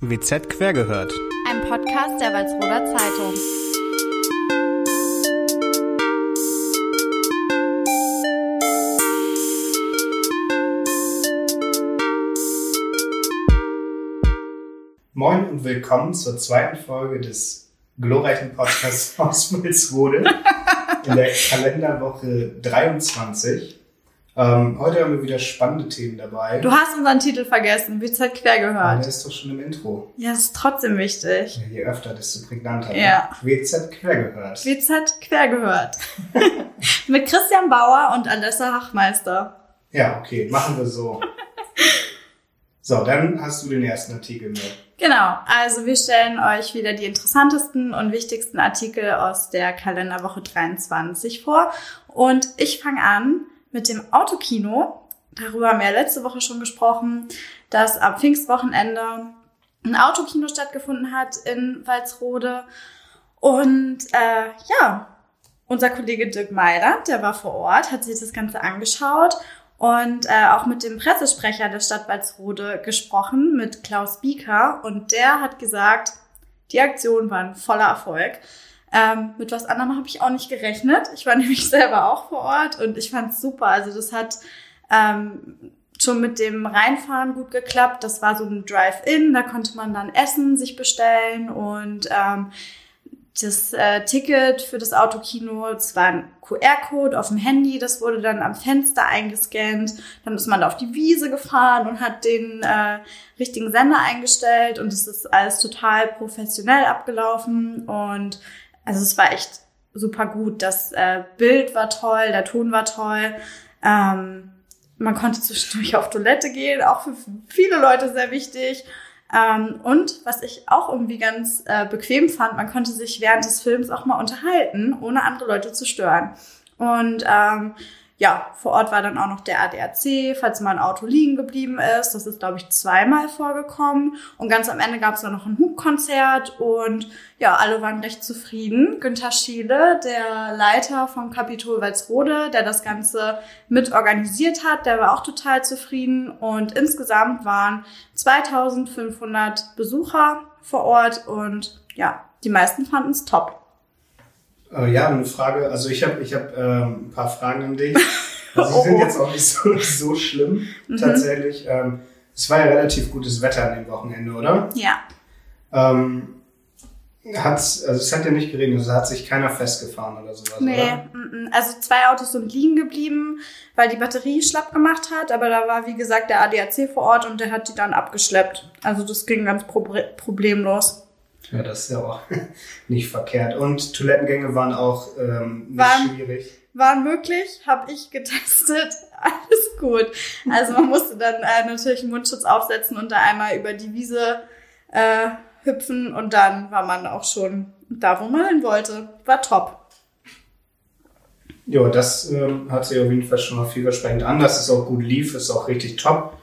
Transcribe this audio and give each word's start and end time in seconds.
WZ 0.00 0.48
quer 0.48 0.72
gehört. 0.72 1.12
Ein 1.48 1.60
Podcast 1.62 2.20
der 2.20 2.32
Walsroder 2.32 2.86
Zeitung. 2.86 3.34
Moin 15.14 15.48
und 15.48 15.64
willkommen 15.64 16.14
zur 16.14 16.38
zweiten 16.38 16.76
Folge 16.76 17.20
des 17.20 17.72
glorreichen 17.98 18.54
Podcasts 18.54 19.18
aus 19.18 19.52
Walsrode 19.52 20.18
in 21.06 21.16
der 21.16 21.32
Kalenderwoche 21.32 22.52
23. 22.62 23.77
Ähm, 24.38 24.78
heute 24.78 25.02
haben 25.02 25.14
wir 25.14 25.22
wieder 25.24 25.40
spannende 25.40 25.88
Themen 25.88 26.16
dabei. 26.16 26.60
Du 26.60 26.70
hast 26.70 26.96
unseren 26.96 27.18
Titel 27.18 27.44
vergessen, 27.44 28.00
WZ 28.00 28.34
quer 28.34 28.60
Ja, 28.60 28.68
gehört. 28.68 29.00
der 29.00 29.08
ist 29.08 29.26
doch 29.26 29.32
schon 29.32 29.50
im 29.50 29.58
Intro. 29.60 30.12
Ja, 30.16 30.30
das 30.30 30.38
ist 30.44 30.54
trotzdem 30.56 30.96
wichtig. 30.96 31.56
Ja, 31.56 31.62
je 31.72 31.84
öfter, 31.84 32.14
desto 32.14 32.46
prägnanter. 32.46 32.90
ne? 32.90 33.02
Ja. 33.02 33.30
WZ 33.42 33.90
quer 33.90 34.14
gehört. 34.30 34.64
WZ 34.64 35.20
quer 35.20 35.48
gehört. 35.48 35.96
Mit 37.08 37.26
Christian 37.26 37.68
Bauer 37.68 38.12
und 38.16 38.28
Alessa 38.28 38.72
Hachmeister. 38.74 39.56
Ja, 39.90 40.20
okay, 40.20 40.48
machen 40.50 40.78
wir 40.78 40.86
so. 40.86 41.20
So, 42.80 43.04
dann 43.04 43.42
hast 43.42 43.64
du 43.64 43.68
den 43.68 43.84
ersten 43.84 44.14
Artikel 44.14 44.48
mit. 44.48 44.62
Genau, 44.96 45.36
also 45.44 45.84
wir 45.84 45.94
stellen 45.94 46.38
euch 46.40 46.72
wieder 46.74 46.94
die 46.94 47.04
interessantesten 47.04 47.92
und 47.92 48.12
wichtigsten 48.12 48.58
Artikel 48.58 49.10
aus 49.10 49.50
der 49.50 49.74
Kalenderwoche 49.74 50.40
23 50.40 51.42
vor. 51.42 51.70
Und 52.06 52.46
ich 52.56 52.80
fange 52.80 53.02
an 53.02 53.42
mit 53.70 53.88
dem 53.88 54.12
Autokino. 54.12 55.08
Darüber 55.32 55.68
haben 55.68 55.80
wir 55.80 55.90
letzte 55.90 56.24
Woche 56.24 56.40
schon 56.40 56.60
gesprochen, 56.60 57.28
dass 57.70 57.98
am 57.98 58.18
Pfingstwochenende 58.18 59.02
ein 59.84 59.96
Autokino 59.96 60.48
stattgefunden 60.48 61.12
hat 61.12 61.36
in 61.44 61.86
Walsrode. 61.86 62.64
Und 63.40 63.98
äh, 64.12 64.50
ja, 64.80 65.06
unser 65.66 65.90
Kollege 65.90 66.28
Dirk 66.28 66.50
Meiland, 66.50 67.08
der 67.08 67.22
war 67.22 67.34
vor 67.34 67.54
Ort, 67.54 67.92
hat 67.92 68.04
sich 68.04 68.18
das 68.18 68.32
Ganze 68.32 68.62
angeschaut 68.62 69.36
und 69.76 70.26
äh, 70.26 70.48
auch 70.50 70.66
mit 70.66 70.82
dem 70.82 70.98
Pressesprecher 70.98 71.68
der 71.68 71.80
Stadt 71.80 72.08
Walsrode 72.08 72.82
gesprochen, 72.84 73.56
mit 73.56 73.84
Klaus 73.84 74.20
Bieker. 74.20 74.80
Und 74.82 75.12
der 75.12 75.40
hat 75.40 75.58
gesagt, 75.60 76.14
die 76.72 76.80
Aktion 76.80 77.30
war 77.30 77.38
ein 77.38 77.54
voller 77.54 77.86
Erfolg. 77.86 78.40
Ähm, 78.92 79.34
mit 79.38 79.52
was 79.52 79.66
anderem 79.66 79.96
habe 79.96 80.08
ich 80.08 80.22
auch 80.22 80.30
nicht 80.30 80.48
gerechnet. 80.48 81.08
Ich 81.14 81.26
war 81.26 81.36
nämlich 81.36 81.68
selber 81.68 82.12
auch 82.12 82.28
vor 82.28 82.40
Ort 82.40 82.80
und 82.80 82.96
ich 82.96 83.10
fand 83.10 83.32
es 83.32 83.40
super. 83.40 83.66
Also 83.66 83.94
das 83.94 84.12
hat 84.12 84.36
ähm, 84.90 85.72
schon 86.00 86.20
mit 86.20 86.38
dem 86.38 86.66
Reinfahren 86.66 87.34
gut 87.34 87.50
geklappt. 87.50 88.04
Das 88.04 88.22
war 88.22 88.36
so 88.36 88.44
ein 88.44 88.64
Drive-In, 88.64 89.34
da 89.34 89.42
konnte 89.42 89.76
man 89.76 89.92
dann 89.92 90.14
Essen 90.14 90.56
sich 90.56 90.76
bestellen 90.76 91.50
und 91.50 92.08
ähm, 92.10 92.52
das 93.40 93.72
äh, 93.72 94.04
Ticket 94.04 94.62
für 94.62 94.78
das 94.78 94.92
Autokino, 94.92 95.72
das 95.72 95.94
war 95.94 96.06
ein 96.06 96.24
QR-Code 96.42 97.18
auf 97.18 97.28
dem 97.28 97.36
Handy, 97.36 97.78
das 97.78 98.00
wurde 98.00 98.20
dann 98.20 98.42
am 98.42 98.54
Fenster 98.54 99.06
eingescannt. 99.06 99.94
Dann 100.24 100.34
ist 100.34 100.46
man 100.46 100.60
da 100.60 100.66
auf 100.66 100.76
die 100.76 100.92
Wiese 100.92 101.30
gefahren 101.30 101.86
und 101.86 102.00
hat 102.00 102.24
den 102.24 102.62
äh, 102.62 102.98
richtigen 103.38 103.70
Sender 103.70 103.98
eingestellt 103.98 104.78
und 104.78 104.92
es 104.92 105.06
ist 105.06 105.32
alles 105.32 105.60
total 105.60 106.08
professionell 106.08 106.84
abgelaufen 106.84 107.86
und 107.86 108.40
also 108.88 109.02
es 109.02 109.18
war 109.18 109.32
echt 109.32 109.60
super 109.92 110.26
gut. 110.26 110.62
Das 110.62 110.92
äh, 110.92 111.22
Bild 111.36 111.74
war 111.74 111.90
toll, 111.90 112.28
der 112.28 112.44
Ton 112.44 112.72
war 112.72 112.86
toll. 112.86 113.34
Ähm, 113.82 114.50
man 114.96 115.14
konnte 115.14 115.40
zwischendurch 115.40 115.94
auf 115.94 116.10
Toilette 116.10 116.50
gehen, 116.50 116.82
auch 116.82 117.02
für 117.02 117.14
viele 117.46 117.78
Leute 117.78 118.12
sehr 118.12 118.30
wichtig. 118.30 118.84
Ähm, 119.32 119.80
und 119.82 120.24
was 120.24 120.42
ich 120.42 120.62
auch 120.68 120.90
irgendwie 120.90 121.18
ganz 121.18 121.62
äh, 121.66 121.84
bequem 121.86 122.30
fand, 122.30 122.56
man 122.56 122.70
konnte 122.70 122.90
sich 122.90 123.20
während 123.20 123.44
des 123.44 123.60
Films 123.60 123.90
auch 123.90 124.06
mal 124.06 124.18
unterhalten, 124.18 124.96
ohne 125.00 125.22
andere 125.22 125.48
Leute 125.48 125.72
zu 125.72 125.84
stören. 125.84 126.32
Und 126.78 127.24
ähm, 127.28 127.74
ja, 128.20 128.50
vor 128.56 128.72
Ort 128.72 128.90
war 128.90 129.00
dann 129.00 129.16
auch 129.16 129.28
noch 129.28 129.42
der 129.42 129.62
ADAC, 129.62 130.36
falls 130.38 130.60
mal 130.60 130.72
ein 130.72 130.80
Auto 130.80 131.06
liegen 131.06 131.36
geblieben 131.36 131.78
ist. 132.00 132.10
Das 132.14 132.26
ist, 132.26 132.40
glaube 132.40 132.58
ich, 132.58 132.68
zweimal 132.68 133.28
vorgekommen. 133.28 134.16
Und 134.38 134.48
ganz 134.48 134.68
am 134.68 134.80
Ende 134.80 134.98
gab 134.98 135.14
es 135.14 135.20
dann 135.20 135.32
noch 135.32 135.46
ein 135.46 135.56
Hubkonzert 135.56 136.58
und 136.58 137.08
ja, 137.38 137.54
alle 137.54 137.80
waren 137.80 138.00
recht 138.00 138.24
zufrieden. 138.24 138.98
Günther 138.98 139.30
Schiele, 139.30 140.00
der 140.02 140.56
Leiter 140.56 141.06
vom 141.06 141.30
Kapitol 141.30 141.80
Walsrode, 141.80 142.50
der 142.50 142.64
das 142.64 142.82
Ganze 142.82 143.38
mit 143.68 143.92
organisiert 143.92 144.64
hat, 144.64 144.84
der 144.84 144.98
war 144.98 145.14
auch 145.14 145.22
total 145.22 145.62
zufrieden. 145.62 146.28
Und 146.28 146.76
insgesamt 146.76 147.44
waren 147.44 147.84
2500 148.14 149.76
Besucher 149.76 150.42
vor 150.60 150.82
Ort 150.82 151.28
und 151.28 151.80
ja, 151.94 152.24
die 152.42 152.50
meisten 152.50 152.84
fanden 152.84 153.10
es 153.10 153.24
top. 153.24 153.67
Äh, 154.76 154.90
ja, 154.92 155.08
eine 155.08 155.24
Frage, 155.24 155.68
also 155.70 155.88
ich 155.88 156.04
habe 156.04 156.20
ich 156.22 156.34
hab, 156.34 156.56
ähm, 156.56 157.06
ein 157.08 157.10
paar 157.14 157.28
Fragen 157.28 157.62
an 157.64 157.76
dich. 157.76 157.96
Also 158.54 158.70
die 158.72 158.78
Oh. 158.78 158.82
sind 158.82 158.98
jetzt 158.98 159.18
auch 159.20 159.30
nicht 159.32 159.46
so, 159.46 159.78
so 159.78 160.14
schlimm, 160.14 160.66
tatsächlich. 160.98 161.66
Ähm, 161.68 162.00
es 162.34 162.48
war 162.50 162.58
ja 162.58 162.64
relativ 162.66 163.10
gutes 163.10 163.40
Wetter 163.42 163.70
an 163.70 163.78
dem 163.78 163.88
Wochenende, 163.90 164.32
oder? 164.32 164.68
Ja. 164.74 164.98
Ähm, 165.72 166.34
hat's, 167.36 167.84
also 167.84 168.00
es 168.00 168.14
hat 168.16 168.24
ja 168.24 168.30
nicht 168.30 168.52
geregnet, 168.52 168.78
also 168.78 168.92
hat 168.92 169.06
sich 169.08 169.28
keiner 169.28 169.50
festgefahren 169.50 170.22
oder 170.22 170.34
sowas, 170.34 170.60
Nee, 170.60 170.82
oder? 170.82 171.08
also 171.52 171.78
zwei 171.80 172.08
Autos 172.08 172.32
sind 172.32 172.52
liegen 172.52 172.76
geblieben, 172.76 173.40
weil 173.74 173.88
die 173.90 173.96
Batterie 173.96 174.40
schlapp 174.42 174.72
gemacht 174.72 175.10
hat, 175.10 175.30
aber 175.32 175.48
da 175.50 175.66
war, 175.68 175.86
wie 175.86 175.94
gesagt, 175.94 176.30
der 176.30 176.42
ADAC 176.42 176.88
vor 176.94 177.02
Ort 177.02 177.26
und 177.26 177.40
der 177.40 177.50
hat 177.50 177.68
die 177.68 177.74
dann 177.74 177.92
abgeschleppt. 177.92 178.70
Also 178.82 179.04
das 179.04 179.26
ging 179.26 179.44
ganz 179.44 179.64
proble- 179.64 180.14
problemlos. 180.16 181.04
Ja, 181.50 181.62
das 181.62 181.80
ist 181.84 181.90
ja 181.90 181.98
auch 181.98 182.20
nicht 182.88 183.08
verkehrt. 183.10 183.56
Und 183.56 183.94
Toilettengänge 183.94 184.54
waren 184.54 184.72
auch 184.72 185.16
ähm, 185.18 185.66
nicht 185.68 185.78
Waren- 185.78 186.16
schwierig. 186.16 186.54
War 186.74 186.94
möglich, 186.96 187.62
habe 187.66 187.90
ich 187.90 188.10
getestet, 188.10 188.94
alles 189.20 189.70
gut. 189.80 190.06
Also 190.48 190.74
man 190.74 190.86
musste 190.86 191.16
dann 191.16 191.34
äh, 191.36 191.66
natürlich 191.66 192.02
einen 192.02 192.10
Mundschutz 192.10 192.44
aufsetzen 192.44 192.96
und 192.96 193.10
da 193.10 193.16
einmal 193.16 193.56
über 193.56 193.72
die 193.72 193.92
Wiese 193.94 194.42
äh, 194.92 195.28
hüpfen 195.64 196.14
und 196.14 196.32
dann 196.34 196.70
war 196.70 196.86
man 196.86 197.06
auch 197.06 197.24
schon 197.24 197.72
da, 197.88 198.20
wo 198.20 198.26
man 198.28 198.46
hin 198.48 198.62
wollte. 198.62 199.08
War 199.24 199.42
top. 199.42 199.76
Ja, 201.66 201.88
das 201.88 202.30
ähm, 202.30 202.70
hat 202.70 202.86
sich 202.86 202.98
auf 203.00 203.10
jeden 203.10 203.24
Fall 203.24 203.38
schon 203.38 203.56
mal 203.58 203.66
vielversprechend 203.66 204.22
an, 204.22 204.38
dass 204.38 204.60
es 204.60 204.70
auch 204.70 204.86
gut 204.86 205.02
lief, 205.02 205.34
ist 205.34 205.50
auch 205.50 205.68
richtig 205.68 205.96
top. 205.96 206.38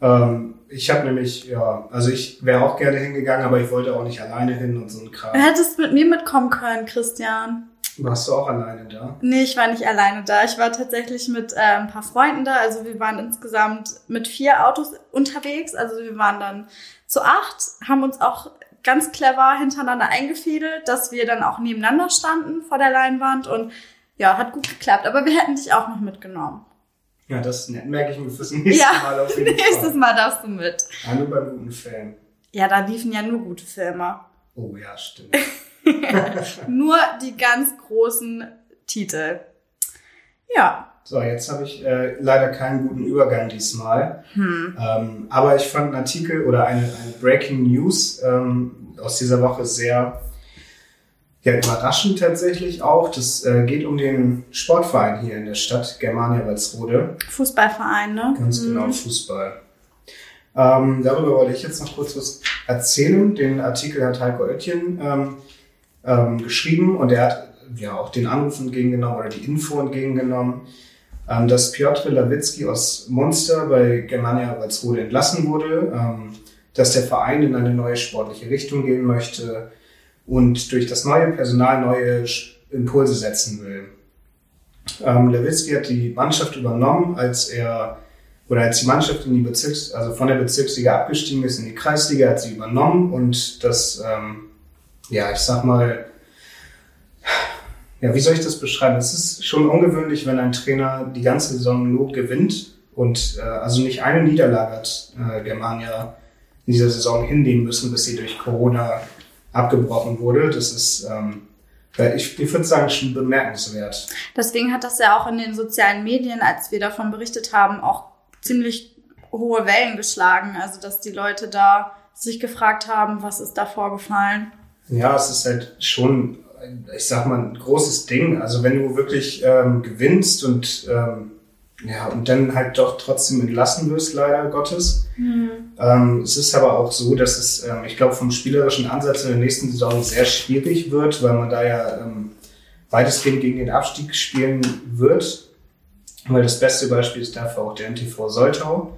Ähm, 0.00 0.54
ich 0.72 0.90
habe 0.90 1.04
nämlich, 1.04 1.44
ja, 1.44 1.88
also 1.90 2.10
ich 2.10 2.44
wäre 2.44 2.64
auch 2.64 2.76
gerne 2.76 2.98
hingegangen, 2.98 3.44
aber 3.46 3.60
ich 3.60 3.70
wollte 3.70 3.94
auch 3.94 4.04
nicht 4.04 4.20
alleine 4.20 4.54
hin 4.54 4.76
und 4.80 4.88
so 4.90 5.00
ein 5.00 5.06
Du 5.06 5.10
Kram. 5.12 5.34
hättest 5.34 5.78
mit 5.78 5.92
mir 5.92 6.06
mitkommen 6.06 6.50
können, 6.50 6.86
Christian. 6.86 7.68
Warst 7.98 8.26
du 8.26 8.34
auch 8.34 8.48
alleine 8.48 8.88
da? 8.88 9.16
Nee, 9.20 9.42
ich 9.42 9.56
war 9.56 9.68
nicht 9.68 9.86
alleine 9.86 10.24
da. 10.24 10.44
Ich 10.44 10.56
war 10.58 10.72
tatsächlich 10.72 11.28
mit 11.28 11.52
äh, 11.52 11.56
ein 11.60 11.88
paar 11.88 12.02
Freunden 12.02 12.44
da. 12.44 12.54
Also 12.56 12.84
wir 12.86 12.98
waren 12.98 13.18
insgesamt 13.18 13.90
mit 14.08 14.26
vier 14.28 14.66
Autos 14.66 14.92
unterwegs. 15.10 15.74
Also 15.74 15.96
wir 15.98 16.16
waren 16.16 16.40
dann 16.40 16.68
zu 17.06 17.20
acht, 17.22 17.56
haben 17.86 18.02
uns 18.02 18.18
auch 18.22 18.50
ganz 18.82 19.12
clever 19.12 19.58
hintereinander 19.58 20.08
eingefädelt, 20.08 20.88
dass 20.88 21.12
wir 21.12 21.26
dann 21.26 21.42
auch 21.42 21.58
nebeneinander 21.58 22.08
standen 22.08 22.62
vor 22.62 22.78
der 22.78 22.90
Leinwand 22.90 23.46
und 23.46 23.72
ja, 24.16 24.38
hat 24.38 24.52
gut 24.52 24.68
geklappt. 24.70 25.06
Aber 25.06 25.26
wir 25.26 25.38
hätten 25.38 25.56
dich 25.56 25.74
auch 25.74 25.88
noch 25.88 26.00
mitgenommen. 26.00 26.64
Ja, 27.28 27.40
das 27.40 27.68
merke 27.68 28.12
ich 28.12 28.18
mir 28.18 28.30
fürs 28.30 28.50
nächste 28.50 28.82
Ja, 28.82 29.00
Mal 29.02 29.20
auf 29.20 29.36
jeden 29.38 29.54
Nächstes 29.54 29.88
Fall. 29.90 29.94
Mal 29.96 30.14
darfst 30.14 30.44
du 30.44 30.48
mit. 30.48 30.84
Ja, 31.06 31.14
nur 31.14 31.30
beim 31.30 31.50
guten 31.50 31.72
Film. 31.72 32.14
Ja, 32.52 32.68
da 32.68 32.80
liefen 32.84 33.12
ja 33.12 33.22
nur 33.22 33.40
gute 33.40 33.64
Filme. 33.64 34.20
Oh 34.54 34.76
ja, 34.76 34.96
stimmt. 34.98 35.34
Nur 36.68 36.96
die 37.22 37.36
ganz 37.36 37.70
großen 37.88 38.44
Titel. 38.86 39.40
Ja. 40.54 40.92
So, 41.04 41.20
jetzt 41.20 41.50
habe 41.50 41.64
ich 41.64 41.84
äh, 41.84 42.14
leider 42.20 42.50
keinen 42.50 42.86
guten 42.86 43.04
Übergang 43.04 43.48
diesmal. 43.48 44.24
Hm. 44.34 44.76
Ähm, 44.78 45.26
aber 45.30 45.56
ich 45.56 45.64
fand 45.64 45.86
einen 45.86 45.96
Artikel 45.96 46.44
oder 46.44 46.66
eine, 46.66 46.82
eine 46.82 47.12
Breaking 47.20 47.64
News 47.64 48.22
ähm, 48.22 48.94
aus 49.00 49.18
dieser 49.18 49.40
Woche 49.40 49.64
sehr 49.64 50.20
ja, 51.44 51.56
überraschend 51.58 52.18
tatsächlich 52.20 52.82
auch. 52.82 53.10
Das 53.10 53.44
äh, 53.44 53.64
geht 53.66 53.84
um 53.84 53.96
den 53.98 54.44
Sportverein 54.50 55.20
hier 55.20 55.36
in 55.36 55.46
der 55.46 55.54
Stadt, 55.54 55.98
Germania 55.98 56.46
Walsrode. 56.46 57.16
Fußballverein, 57.30 58.14
ne? 58.14 58.34
Ganz 58.38 58.60
Hm. 58.60 58.68
genau, 58.74 58.92
Fußball. 58.92 59.60
Ähm, 60.54 61.02
darüber 61.02 61.32
wollte 61.36 61.52
ich 61.54 61.62
jetzt 61.62 61.80
noch 61.80 61.94
kurz 61.96 62.16
was 62.16 62.40
erzählen. 62.66 63.34
Den 63.34 63.60
Artikel 63.60 64.04
hat 64.04 64.20
Heiko 64.20 64.44
Oettchen 64.44 65.00
ähm, 65.02 65.36
ähm, 66.04 66.38
geschrieben 66.42 66.96
und 66.96 67.10
er 67.10 67.24
hat 67.24 67.48
ja 67.76 67.94
auch 67.98 68.10
den 68.10 68.26
Anruf 68.26 68.60
entgegengenommen 68.60 69.18
oder 69.18 69.28
die 69.30 69.44
Info 69.44 69.80
entgegengenommen, 69.80 70.62
ähm, 71.28 71.48
dass 71.48 71.72
Piotr 71.72 72.10
Lawitzki 72.10 72.66
aus 72.66 73.06
Munster 73.08 73.66
bei 73.66 74.00
Germania 74.00 74.56
Walsrode 74.60 75.00
entlassen 75.02 75.46
wurde, 75.48 75.90
ähm, 75.94 76.34
dass 76.74 76.92
der 76.92 77.02
Verein 77.02 77.42
in 77.42 77.54
eine 77.56 77.70
neue 77.72 77.96
sportliche 77.96 78.50
Richtung 78.50 78.84
gehen 78.84 79.04
möchte 79.04 79.72
und 80.26 80.72
durch 80.72 80.86
das 80.86 81.04
neue 81.04 81.32
Personal 81.32 81.80
neue 81.80 82.24
Impulse 82.70 83.14
setzen 83.14 83.64
will. 83.64 83.88
Ähm, 85.04 85.30
Lewitzki 85.30 85.72
hat 85.72 85.88
die 85.88 86.12
Mannschaft 86.14 86.56
übernommen, 86.56 87.16
als 87.16 87.48
er 87.48 87.98
oder 88.48 88.62
als 88.62 88.80
die 88.80 88.86
Mannschaft 88.86 89.24
in 89.24 89.34
die 89.34 89.40
Bezirks, 89.40 89.92
also 89.92 90.12
von 90.12 90.28
der 90.28 90.34
Bezirksliga 90.34 91.00
abgestiegen 91.00 91.42
ist 91.44 91.58
in 91.58 91.66
die 91.66 91.74
Kreisliga, 91.74 92.28
hat 92.30 92.40
sie 92.40 92.54
übernommen 92.54 93.12
und 93.12 93.64
das, 93.64 94.02
ähm, 94.04 94.48
ja, 95.08 95.32
ich 95.32 95.38
sag 95.38 95.64
mal, 95.64 96.06
ja, 98.02 98.14
wie 98.14 98.20
soll 98.20 98.34
ich 98.34 98.40
das 98.40 98.58
beschreiben? 98.58 98.96
Es 98.96 99.14
ist 99.14 99.46
schon 99.46 99.70
ungewöhnlich, 99.70 100.26
wenn 100.26 100.38
ein 100.38 100.52
Trainer 100.52 101.10
die 101.14 101.22
ganze 101.22 101.54
Saison 101.54 101.92
nur 101.92 102.12
gewinnt 102.12 102.74
und 102.94 103.38
äh, 103.38 103.42
also 103.42 103.80
nicht 103.80 104.02
eine 104.02 104.22
Niederlage 104.22 104.72
hat 104.72 105.12
äh, 105.16 105.42
Germania 105.42 106.16
in 106.66 106.72
dieser 106.74 106.90
Saison 106.90 107.24
hinnehmen 107.24 107.64
müssen, 107.64 107.90
bis 107.90 108.04
sie 108.04 108.16
durch 108.16 108.38
Corona 108.38 109.00
abgebrochen 109.52 110.18
wurde. 110.20 110.50
Das 110.50 110.72
ist, 110.72 111.04
ähm, 111.04 111.48
ich, 112.16 112.38
ich 112.38 112.52
würde 112.52 112.64
sagen, 112.64 112.88
schon 112.88 113.14
bemerkenswert. 113.14 114.06
Deswegen 114.36 114.72
hat 114.72 114.84
das 114.84 114.98
ja 114.98 115.18
auch 115.18 115.26
in 115.26 115.38
den 115.38 115.54
sozialen 115.54 116.04
Medien, 116.04 116.40
als 116.40 116.70
wir 116.70 116.80
davon 116.80 117.10
berichtet 117.10 117.52
haben, 117.52 117.80
auch 117.80 118.06
ziemlich 118.40 118.96
hohe 119.30 119.66
Wellen 119.66 119.96
geschlagen. 119.96 120.56
Also, 120.60 120.80
dass 120.80 121.00
die 121.00 121.10
Leute 121.10 121.48
da 121.48 121.92
sich 122.14 122.40
gefragt 122.40 122.88
haben, 122.88 123.22
was 123.22 123.40
ist 123.40 123.54
da 123.54 123.66
vorgefallen. 123.66 124.52
Ja, 124.88 125.16
es 125.16 125.30
ist 125.30 125.46
halt 125.46 125.76
schon, 125.78 126.38
ich 126.94 127.06
sag 127.06 127.26
mal, 127.26 127.38
ein 127.38 127.54
großes 127.58 128.06
Ding. 128.06 128.40
Also, 128.40 128.62
wenn 128.62 128.78
du 128.78 128.96
wirklich 128.96 129.42
ähm, 129.44 129.82
gewinnst 129.82 130.44
und 130.44 130.88
ähm, 130.90 131.32
ja, 131.84 132.06
und 132.08 132.28
dann 132.28 132.54
halt 132.54 132.78
doch 132.78 132.96
trotzdem 132.96 133.40
entlassen 133.40 133.90
wirst, 133.90 134.14
leider 134.14 134.48
Gottes. 134.50 135.06
Mhm. 135.16 135.50
Ähm, 135.78 136.20
es 136.22 136.36
ist 136.36 136.54
aber 136.54 136.78
auch 136.78 136.92
so, 136.92 137.14
dass 137.14 137.38
es, 137.38 137.64
ähm, 137.64 137.84
ich 137.84 137.96
glaube, 137.96 138.14
vom 138.14 138.30
spielerischen 138.30 138.86
Ansatz 138.86 139.24
in 139.24 139.30
der 139.30 139.38
nächsten 139.38 139.70
Saison 139.70 140.02
sehr 140.02 140.24
schwierig 140.24 140.90
wird, 140.90 141.22
weil 141.22 141.32
man 141.34 141.50
da 141.50 141.64
ja 141.64 141.98
ähm, 141.98 142.32
weitestgehend 142.90 143.40
gegen 143.40 143.58
den 143.58 143.70
Abstieg 143.70 144.14
spielen 144.14 144.60
wird. 144.92 145.48
Weil 146.28 146.42
das 146.42 146.60
beste 146.60 146.86
Beispiel 146.86 147.22
ist 147.22 147.34
dafür 147.34 147.64
auch 147.64 147.74
der 147.74 147.88
NTV 147.90 148.28
Soltau, 148.28 148.96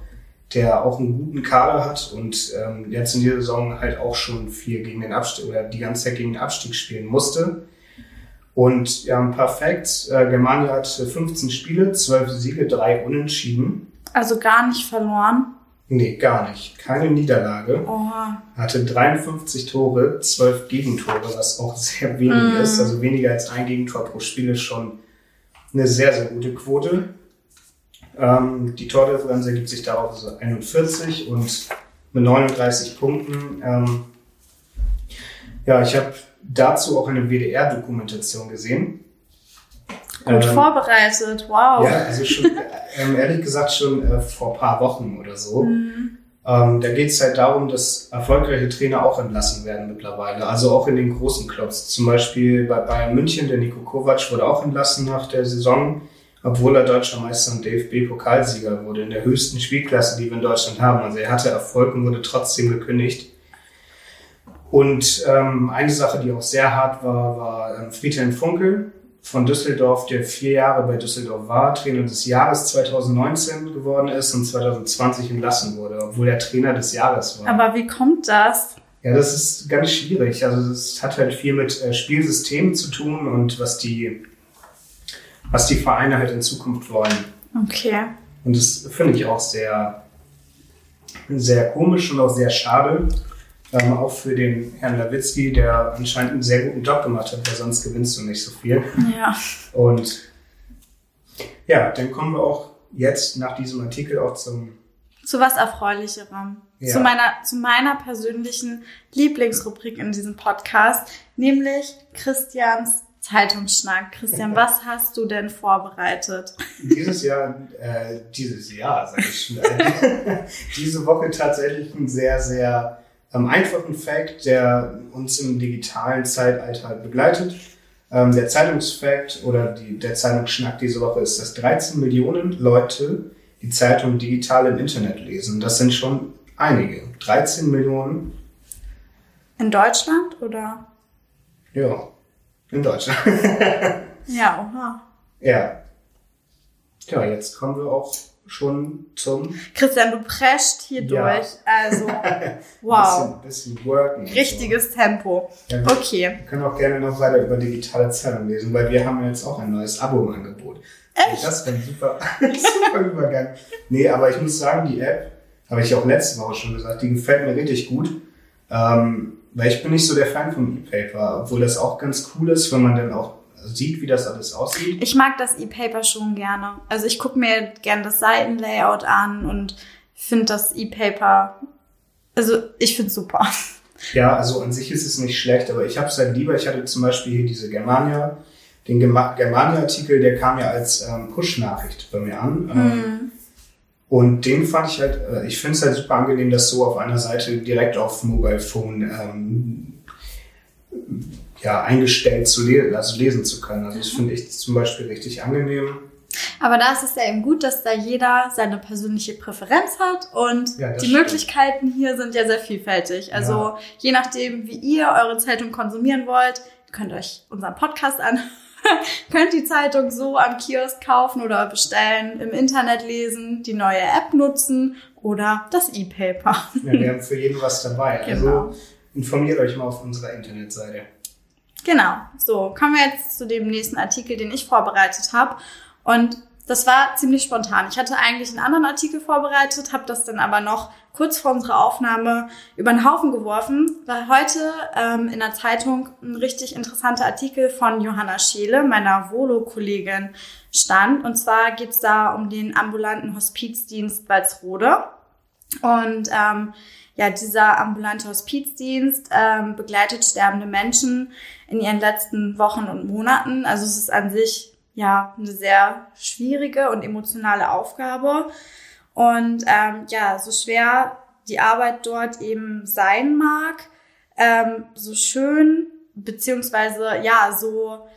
der 0.53 0.85
auch 0.85 0.99
einen 0.99 1.17
guten 1.17 1.43
Kader 1.43 1.87
hat 1.87 2.13
und 2.15 2.53
ähm, 2.55 2.91
jetzt 2.91 3.15
in 3.15 3.23
dieser 3.23 3.37
Saison 3.37 3.81
halt 3.81 3.99
auch 3.99 4.15
schon 4.15 4.51
viel 4.51 4.83
gegen 4.83 5.01
den 5.01 5.15
Abstieg 5.15 5.47
oder 5.47 5.65
die 5.65 5.79
ganze 5.79 6.05
Zeit 6.05 6.17
gegen 6.17 6.35
den 6.35 6.43
Abstieg 6.43 6.75
spielen 6.75 7.07
musste. 7.07 7.63
Und 8.55 9.05
ja, 9.05 9.21
paar 9.27 9.49
Facts. 9.49 10.09
Äh, 10.09 10.29
Germania 10.31 10.73
hat 10.73 10.87
15 10.87 11.51
Spiele, 11.51 11.93
12 11.93 12.31
Siege, 12.31 12.67
3 12.67 13.05
Unentschieden. 13.05 13.93
Also 14.13 14.39
gar 14.39 14.69
nicht 14.69 14.87
verloren? 14.87 15.55
Nee, 15.89 16.17
gar 16.17 16.49
nicht. 16.49 16.79
Keine 16.79 17.11
Niederlage. 17.11 17.85
Oha. 17.87 18.43
Hatte 18.57 18.85
53 18.85 19.67
Tore, 19.67 20.21
12 20.21 20.69
Gegentore, 20.69 21.21
was 21.37 21.59
auch 21.61 21.77
sehr 21.77 22.19
wenig 22.19 22.55
mm. 22.55 22.63
ist. 22.63 22.81
Also 22.81 23.03
weniger 23.03 23.33
als 23.33 23.51
ein 23.51 23.67
Gegentor 23.67 24.05
pro 24.05 24.21
Spiel 24.21 24.51
ist 24.51 24.63
schon 24.63 25.01
eine 25.73 25.87
sehr, 25.87 26.13
sehr 26.13 26.27
gute 26.27 26.55
Quote. 26.55 27.09
Ähm, 28.17 28.75
die 28.77 28.89
Tordifferenz 28.89 29.47
ergibt 29.47 29.69
sich 29.69 29.83
darauf 29.83 30.13
also 30.13 30.39
41 30.39 31.29
und 31.29 31.69
mit 32.13 32.25
39 32.25 32.99
Punkten. 32.99 33.63
Ähm, 33.63 34.05
ja, 35.67 35.83
ich 35.83 35.97
habe 35.97 36.15
dazu 36.49 36.99
auch 36.99 37.09
eine 37.09 37.29
WDR-Dokumentation 37.31 38.49
gesehen. 38.49 39.05
Gut 40.25 40.45
ähm, 40.45 40.55
vorbereitet, 40.55 41.47
wow. 41.49 41.85
Ja, 41.85 42.05
also 42.07 42.25
schon, 42.25 42.51
ähm, 42.97 43.17
ehrlich 43.17 43.43
gesagt 43.43 43.73
schon 43.73 44.07
äh, 44.07 44.21
vor 44.21 44.55
paar 44.55 44.81
Wochen 44.81 45.19
oder 45.21 45.37
so. 45.37 45.65
Mhm. 45.65 46.19
Ähm, 46.47 46.81
da 46.81 46.93
geht 46.93 47.09
es 47.09 47.23
halt 47.23 47.39
darum, 47.39 47.69
dass 47.69 48.09
erfolgreiche 48.11 48.69
Trainer 48.69 49.05
auch 49.05 49.19
entlassen 49.19 49.65
werden 49.65 49.89
mittlerweile. 49.89 50.47
Also 50.47 50.71
auch 50.71 50.87
in 50.89 50.97
den 50.97 51.19
großen 51.19 51.49
Clubs. 51.49 51.89
Zum 51.89 52.07
Beispiel 52.07 52.65
bei 52.65 52.81
Bayern 52.81 53.15
München, 53.15 53.49
der 53.49 53.59
Nico 53.59 53.81
Kovac 53.81 54.31
wurde 54.31 54.45
auch 54.45 54.65
entlassen 54.65 55.07
nach 55.07 55.27
der 55.27 55.47
Saison, 55.47 56.03
obwohl 56.43 56.77
er 56.77 56.85
deutscher 56.85 57.21
Meister 57.21 57.53
und 57.53 57.65
DFB-Pokalsieger 57.65 58.85
wurde 58.85 59.03
in 59.03 59.11
der 59.11 59.25
höchsten 59.25 59.59
Spielklasse, 59.59 60.21
die 60.21 60.27
wir 60.27 60.37
in 60.37 60.43
Deutschland 60.43 60.81
haben. 60.81 61.03
Also 61.03 61.19
er 61.19 61.33
hatte 61.33 61.49
Erfolg 61.49 61.95
und 61.95 62.07
wurde 62.07 62.21
trotzdem 62.21 62.71
gekündigt. 62.71 63.34
Und 64.75 65.25
ähm, 65.29 65.71
eine 65.71 65.93
Sache, 65.93 66.19
die 66.19 66.33
auch 66.33 66.43
sehr 66.43 66.75
hart 66.75 67.05
war, 67.05 67.37
war 67.37 67.79
ähm, 67.79 67.93
Friedhelm 67.93 68.33
Funkel 68.33 68.91
von 69.23 69.47
Düsseldorf, 69.47 70.07
der 70.07 70.25
vier 70.25 70.51
Jahre 70.51 70.85
bei 70.89 70.97
Düsseldorf 70.97 71.47
war, 71.47 71.75
Trainer 71.75 72.03
des 72.03 72.27
Jahres 72.27 72.67
2019 72.73 73.73
geworden 73.73 74.09
ist 74.09 74.35
und 74.35 74.45
2020 74.45 75.31
entlassen 75.31 75.77
wurde, 75.77 76.01
obwohl 76.03 76.27
er 76.27 76.41
Trainer 76.41 76.75
des 76.75 76.93
Jahres 76.93 77.41
war. 77.41 77.47
Aber 77.55 77.77
wie 77.77 77.87
kommt 77.87 78.27
das? 78.27 78.75
Ja, 79.05 79.15
das 79.15 79.33
ist 79.33 79.69
ganz 79.69 79.93
schwierig. 79.93 80.45
Also 80.45 80.73
es 80.73 81.01
hat 81.05 81.19
halt 81.19 81.35
viel 81.35 81.53
mit 81.53 81.81
äh, 81.81 81.95
Spielsystemen 81.95 82.75
zu 82.75 82.91
tun 82.91 83.29
und 83.29 83.61
was 83.61 83.79
die, 83.79 84.25
was 85.53 85.69
die 85.69 85.77
Vereine 85.77 86.19
halt 86.19 86.33
in 86.33 86.43
Zukunft 86.43 86.91
wollen. 86.91 87.15
Okay. 87.63 88.07
Und 88.43 88.57
das 88.57 88.89
finde 88.91 89.17
ich 89.17 89.25
auch 89.25 89.39
sehr, 89.39 90.03
sehr 91.29 91.71
komisch 91.71 92.11
und 92.11 92.19
auch 92.19 92.35
sehr 92.35 92.51
schade 92.51 93.07
ähm, 93.75 93.99
auch 93.99 94.13
für 94.13 94.35
den 94.35 94.75
Herrn 94.79 94.99
Lawitzki, 94.99 95.53
der 95.53 95.95
anscheinend 95.95 96.33
einen 96.33 96.43
sehr 96.43 96.67
guten 96.67 96.83
Job 96.83 97.03
gemacht 97.03 97.33
hat, 97.33 97.47
weil 97.47 97.55
sonst 97.55 97.83
gewinnst 97.83 98.17
du 98.17 98.23
nicht 98.23 98.43
so 98.43 98.53
viel. 98.53 98.83
Ja. 99.17 99.37
Und 99.73 100.23
ja, 101.67 101.91
dann 101.91 102.13
kommen 102.13 102.33
wir 102.33 102.43
auch 102.43 102.71
jetzt 102.93 103.37
nach 103.37 103.57
diesem 103.57 103.81
Artikel 103.81 104.19
auch 104.19 104.35
zum 104.35 104.79
zu 105.25 105.41
was 105.41 105.57
erfreulicherem. 105.57 106.59
Ja. 106.81 106.93
Zu 106.93 107.01
meiner 107.01 107.23
zu 107.45 107.57
meiner 107.57 107.97
persönlichen 107.97 108.85
Lieblingsrubrik 109.15 109.99
in 109.99 110.13
diesem 110.13 110.37
Podcast, 110.37 111.09
nämlich 111.37 111.97
Christians 112.13 113.03
Zeitungsschnack. 113.21 114.13
Christian, 114.13 114.55
was 114.57 114.85
hast 114.85 115.17
du 115.17 115.25
denn 115.25 115.49
vorbereitet? 115.49 116.55
Dieses 116.83 117.23
Jahr, 117.23 117.57
äh, 117.81 118.21
dieses 118.37 118.73
Jahr, 118.73 119.07
sag 119.09 119.19
ich 119.21 119.47
schon, 119.47 119.57
diese 120.77 121.07
Woche 121.07 121.31
tatsächlich 121.31 121.95
ein 121.95 122.07
sehr, 122.07 122.39
sehr 122.41 123.04
ähm, 123.35 123.47
einfachen 123.47 123.95
Fact, 123.95 124.47
der 124.47 125.01
uns 125.13 125.41
im 125.41 125.59
digitalen 125.59 126.25
Zeitalter 126.25 126.95
begleitet. 126.95 127.57
Ähm, 128.11 128.33
der 128.33 128.49
Zeitungsfact 128.49 129.43
oder 129.45 129.73
die, 129.73 129.99
der 129.99 130.15
Zeitungsschnack 130.15 130.79
diese 130.79 131.01
Woche 131.01 131.21
ist, 131.21 131.41
dass 131.41 131.55
13 131.55 132.01
Millionen 132.01 132.53
Leute 132.53 133.31
die 133.61 133.71
Zeitung 133.71 134.19
digital 134.19 134.67
im 134.67 134.79
Internet 134.79 135.21
lesen. 135.21 135.61
Das 135.61 135.79
sind 135.79 135.93
schon 135.93 136.35
einige. 136.57 137.09
13 137.19 137.71
Millionen. 137.71 138.39
In 139.59 139.71
Deutschland 139.71 140.41
oder? 140.41 140.87
Ja, 141.73 142.09
in 142.71 142.83
Deutschland. 142.83 143.19
ja, 144.27 144.71
oha. 144.73 145.03
Ja. 145.41 145.81
Tja, 147.01 147.25
jetzt 147.25 147.59
kommen 147.59 147.77
wir 147.77 147.91
auch 147.91 148.15
schon 148.47 149.07
zum. 149.17 149.55
Christian, 149.75 150.13
du 150.13 150.23
prescht 150.23 150.83
hier 150.89 151.03
ja. 151.03 151.23
durch. 151.23 151.47
Also, 151.65 152.07
wow. 152.83 153.37
Ein 153.37 153.47
bisschen, 153.47 153.75
bisschen 153.75 153.85
worken. 153.85 154.27
Richtiges 154.29 154.91
so. 154.91 154.95
Tempo. 154.95 155.51
Ja, 155.69 155.79
wir, 155.79 155.93
okay. 155.93 156.37
Wir 156.39 156.47
können 156.47 156.63
auch 156.63 156.79
gerne 156.79 157.01
noch 157.01 157.19
weiter 157.19 157.39
über 157.39 157.57
digitale 157.57 158.11
Zeitung 158.11 158.49
lesen, 158.49 158.73
weil 158.73 158.91
wir 158.91 159.05
haben 159.05 159.25
jetzt 159.27 159.47
auch 159.47 159.59
ein 159.59 159.73
neues 159.73 160.01
Abo 160.01 160.25
im 160.25 160.35
Angebot. 160.35 160.81
Echt? 161.15 161.45
Das 161.45 161.65
wäre 161.67 161.77
ein 161.77 161.83
super, 161.83 162.19
super 162.41 163.01
Übergang. 163.01 163.49
Nee, 163.89 164.09
aber 164.09 164.31
ich 164.31 164.41
muss 164.41 164.59
sagen, 164.59 164.89
die 164.89 165.01
App, 165.01 165.33
habe 165.71 165.81
ich 165.81 165.95
auch 165.95 166.05
letzte 166.05 166.41
Woche 166.41 166.55
schon 166.55 166.75
gesagt, 166.75 167.03
die 167.03 167.11
gefällt 167.11 167.47
mir 167.47 167.57
richtig 167.57 167.89
gut. 167.89 168.11
Ähm, 168.71 169.39
weil 169.55 169.69
ich 169.69 169.83
bin 169.83 169.93
nicht 169.93 170.07
so 170.07 170.15
der 170.15 170.27
Fan 170.27 170.53
vom 170.53 170.77
E-Paper, 170.77 171.43
obwohl 171.43 171.61
das 171.61 171.79
auch 171.79 171.97
ganz 171.99 172.33
cool 172.35 172.51
ist, 172.51 172.73
wenn 172.73 172.83
man 172.83 172.97
dann 172.97 173.13
auch 173.13 173.35
sieht, 173.67 174.01
wie 174.01 174.07
das 174.07 174.27
alles 174.27 174.53
aussieht? 174.53 175.03
Ich 175.03 175.15
mag 175.15 175.39
das 175.39 175.59
E-Paper 175.59 176.05
schon 176.05 176.35
gerne. 176.35 176.81
Also 176.89 177.07
ich 177.07 177.19
gucke 177.19 177.39
mir 177.39 177.73
gerne 177.83 178.03
das 178.03 178.21
Seitenlayout 178.21 179.05
an 179.05 179.47
und 179.47 179.77
finde 180.15 180.47
das 180.47 180.75
E-Paper, 180.75 181.61
also 182.35 182.59
ich 182.79 182.97
finde 182.97 183.09
es 183.09 183.15
super. 183.15 183.47
Ja, 184.13 184.37
also 184.37 184.61
an 184.61 184.71
sich 184.71 184.91
ist 184.93 185.07
es 185.07 185.17
nicht 185.19 185.39
schlecht, 185.39 185.71
aber 185.71 185.87
ich 185.87 185.97
habe 185.97 186.09
es 186.09 186.19
halt 186.19 186.37
lieber. 186.37 186.55
Ich 186.55 186.69
hatte 186.69 186.85
zum 186.85 187.01
Beispiel 187.01 187.33
hier 187.33 187.47
diese 187.47 187.71
Germania, 187.71 188.37
den 188.87 189.01
Germania-Artikel, 189.01 190.21
der 190.21 190.37
kam 190.39 190.59
ja 190.59 190.69
als 190.71 191.09
ähm, 191.09 191.33
Push-Nachricht 191.33 192.11
bei 192.13 192.19
mir 192.19 192.39
an. 192.39 192.67
Mhm. 192.67 193.33
Und 194.09 194.45
den 194.45 194.67
fand 194.67 194.91
ich 194.91 195.01
halt, 195.01 195.21
äh, 195.29 195.47
ich 195.47 195.59
finde 195.59 195.79
es 195.79 195.85
halt 195.85 195.97
super 195.97 196.17
angenehm, 196.17 196.51
das 196.51 196.69
so 196.69 196.85
auf 196.85 196.99
einer 196.99 197.19
Seite 197.19 197.57
direkt 197.59 197.97
auf 197.97 198.23
Mobile 198.25 198.61
Phone 198.61 199.03
ähm, 199.03 199.93
ja, 201.65 201.83
eingestellt 201.83 202.47
zu 202.47 202.67
lesen, 202.67 202.95
also 202.95 203.17
lesen 203.17 203.45
zu 203.45 203.61
können. 203.61 203.87
Also 203.87 203.99
das 203.99 204.09
finde 204.11 204.35
ich 204.35 204.51
zum 204.51 204.75
Beispiel 204.75 205.07
richtig 205.07 205.43
angenehm. 205.43 205.99
Aber 206.61 206.79
da 206.79 206.93
ist 206.93 207.03
es 207.03 207.15
ja 207.15 207.29
eben 207.29 207.43
gut, 207.43 207.63
dass 207.63 207.83
da 207.83 207.93
jeder 207.93 208.51
seine 208.55 208.79
persönliche 208.79 209.35
Präferenz 209.35 209.99
hat 209.99 210.29
und 210.33 210.79
ja, 210.79 210.93
die 210.93 211.07
stimmt. 211.07 211.23
Möglichkeiten 211.23 211.93
hier 211.93 212.17
sind 212.17 212.35
ja 212.35 212.47
sehr 212.47 212.59
vielfältig. 212.59 213.35
Also 213.35 213.53
ja. 213.53 213.79
je 213.99 214.13
nachdem, 214.13 214.67
wie 214.67 214.77
ihr 214.77 215.09
eure 215.09 215.39
Zeitung 215.39 215.73
konsumieren 215.73 216.27
wollt, 216.27 216.63
könnt 216.93 217.13
ihr 217.13 217.19
euch 217.19 217.45
unseren 217.51 217.75
Podcast 217.75 218.21
an, 218.21 218.39
könnt 219.31 219.53
die 219.53 219.65
Zeitung 219.65 220.11
so 220.11 220.37
am 220.37 220.59
Kiosk 220.59 221.05
kaufen 221.05 221.43
oder 221.43 221.67
bestellen, 221.67 222.41
im 222.41 222.51
Internet 222.51 223.07
lesen, 223.07 223.63
die 223.63 223.75
neue 223.75 224.01
App 224.01 224.33
nutzen 224.33 224.97
oder 225.23 225.67
das 225.71 225.91
E-Paper. 225.93 226.57
Ja, 226.85 226.93
wir 226.93 227.09
haben 227.11 227.23
für 227.23 227.39
jeden 227.39 227.61
was 227.61 227.83
dabei. 227.83 228.21
Also 228.21 228.41
genau. 228.45 228.67
Also 228.67 228.81
informiert 229.15 229.59
euch 229.61 229.77
mal 229.77 229.85
auf 229.85 230.03
unserer 230.03 230.33
Internetseite. 230.35 231.03
Genau. 231.85 232.17
So, 232.39 232.75
kommen 232.79 232.95
wir 232.95 233.07
jetzt 233.07 233.39
zu 233.39 233.47
dem 233.47 233.69
nächsten 233.69 233.99
Artikel, 233.99 234.37
den 234.37 234.51
ich 234.51 234.67
vorbereitet 234.67 235.33
habe. 235.33 235.57
Und 236.03 236.39
das 236.67 236.87
war 236.87 237.15
ziemlich 237.17 237.43
spontan. 237.43 237.89
Ich 237.91 237.99
hatte 237.99 238.17
eigentlich 238.17 238.49
einen 238.49 238.59
anderen 238.59 238.87
Artikel 238.87 239.21
vorbereitet, 239.21 239.93
habe 239.93 240.05
das 240.07 240.25
dann 240.25 240.39
aber 240.39 240.61
noch 240.61 240.91
kurz 241.13 241.39
vor 241.39 241.53
unserer 241.53 241.85
Aufnahme 241.85 242.49
über 242.77 242.91
den 242.91 243.05
Haufen 243.05 243.33
geworfen, 243.33 243.99
weil 244.07 244.29
heute 244.29 244.73
ähm, 244.97 245.29
in 245.29 245.41
der 245.41 245.53
Zeitung 245.53 246.09
ein 246.23 246.37
richtig 246.37 246.75
interessanter 246.75 247.27
Artikel 247.27 247.69
von 247.69 248.01
Johanna 248.01 248.39
Scheele, 248.39 248.83
meiner 248.83 249.31
Volo-Kollegin, 249.31 250.35
stand. 250.73 251.25
Und 251.25 251.37
zwar 251.37 251.73
geht's 251.73 252.01
da 252.01 252.33
um 252.33 252.49
den 252.49 252.77
ambulanten 252.77 253.37
Hospizdienst 253.37 254.29
Walsrode. 254.29 255.05
Und 255.83 256.31
ähm, 256.33 256.73
ja, 257.17 257.31
dieser 257.31 257.79
ambulante 257.79 258.29
Hospizdienst 258.29 259.31
ähm, 259.31 259.77
begleitet 259.77 260.25
sterbende 260.25 260.67
Menschen 260.67 261.33
in 261.69 261.81
ihren 261.81 262.01
letzten 262.01 262.59
Wochen 262.59 262.85
und 262.85 263.07
Monaten. 263.07 263.67
Also 263.67 263.85
es 263.85 263.97
ist 263.97 264.13
an 264.13 264.31
sich 264.31 264.73
ja 264.95 265.35
eine 265.37 265.53
sehr 265.53 266.07
schwierige 266.17 266.91
und 266.91 267.03
emotionale 267.03 267.71
Aufgabe. 267.71 268.51
Und 269.15 269.65
ähm, 269.67 270.07
ja, 270.09 270.39
so 270.39 270.51
schwer 270.51 271.19
die 271.49 271.61
Arbeit 271.61 272.07
dort 272.07 272.41
eben 272.41 272.87
sein 272.87 273.37
mag, 273.37 273.89
ähm, 274.37 274.87
so 274.95 275.15
schön 275.15 275.87
beziehungsweise 276.15 277.19
ja 277.23 277.53
so 277.53 278.09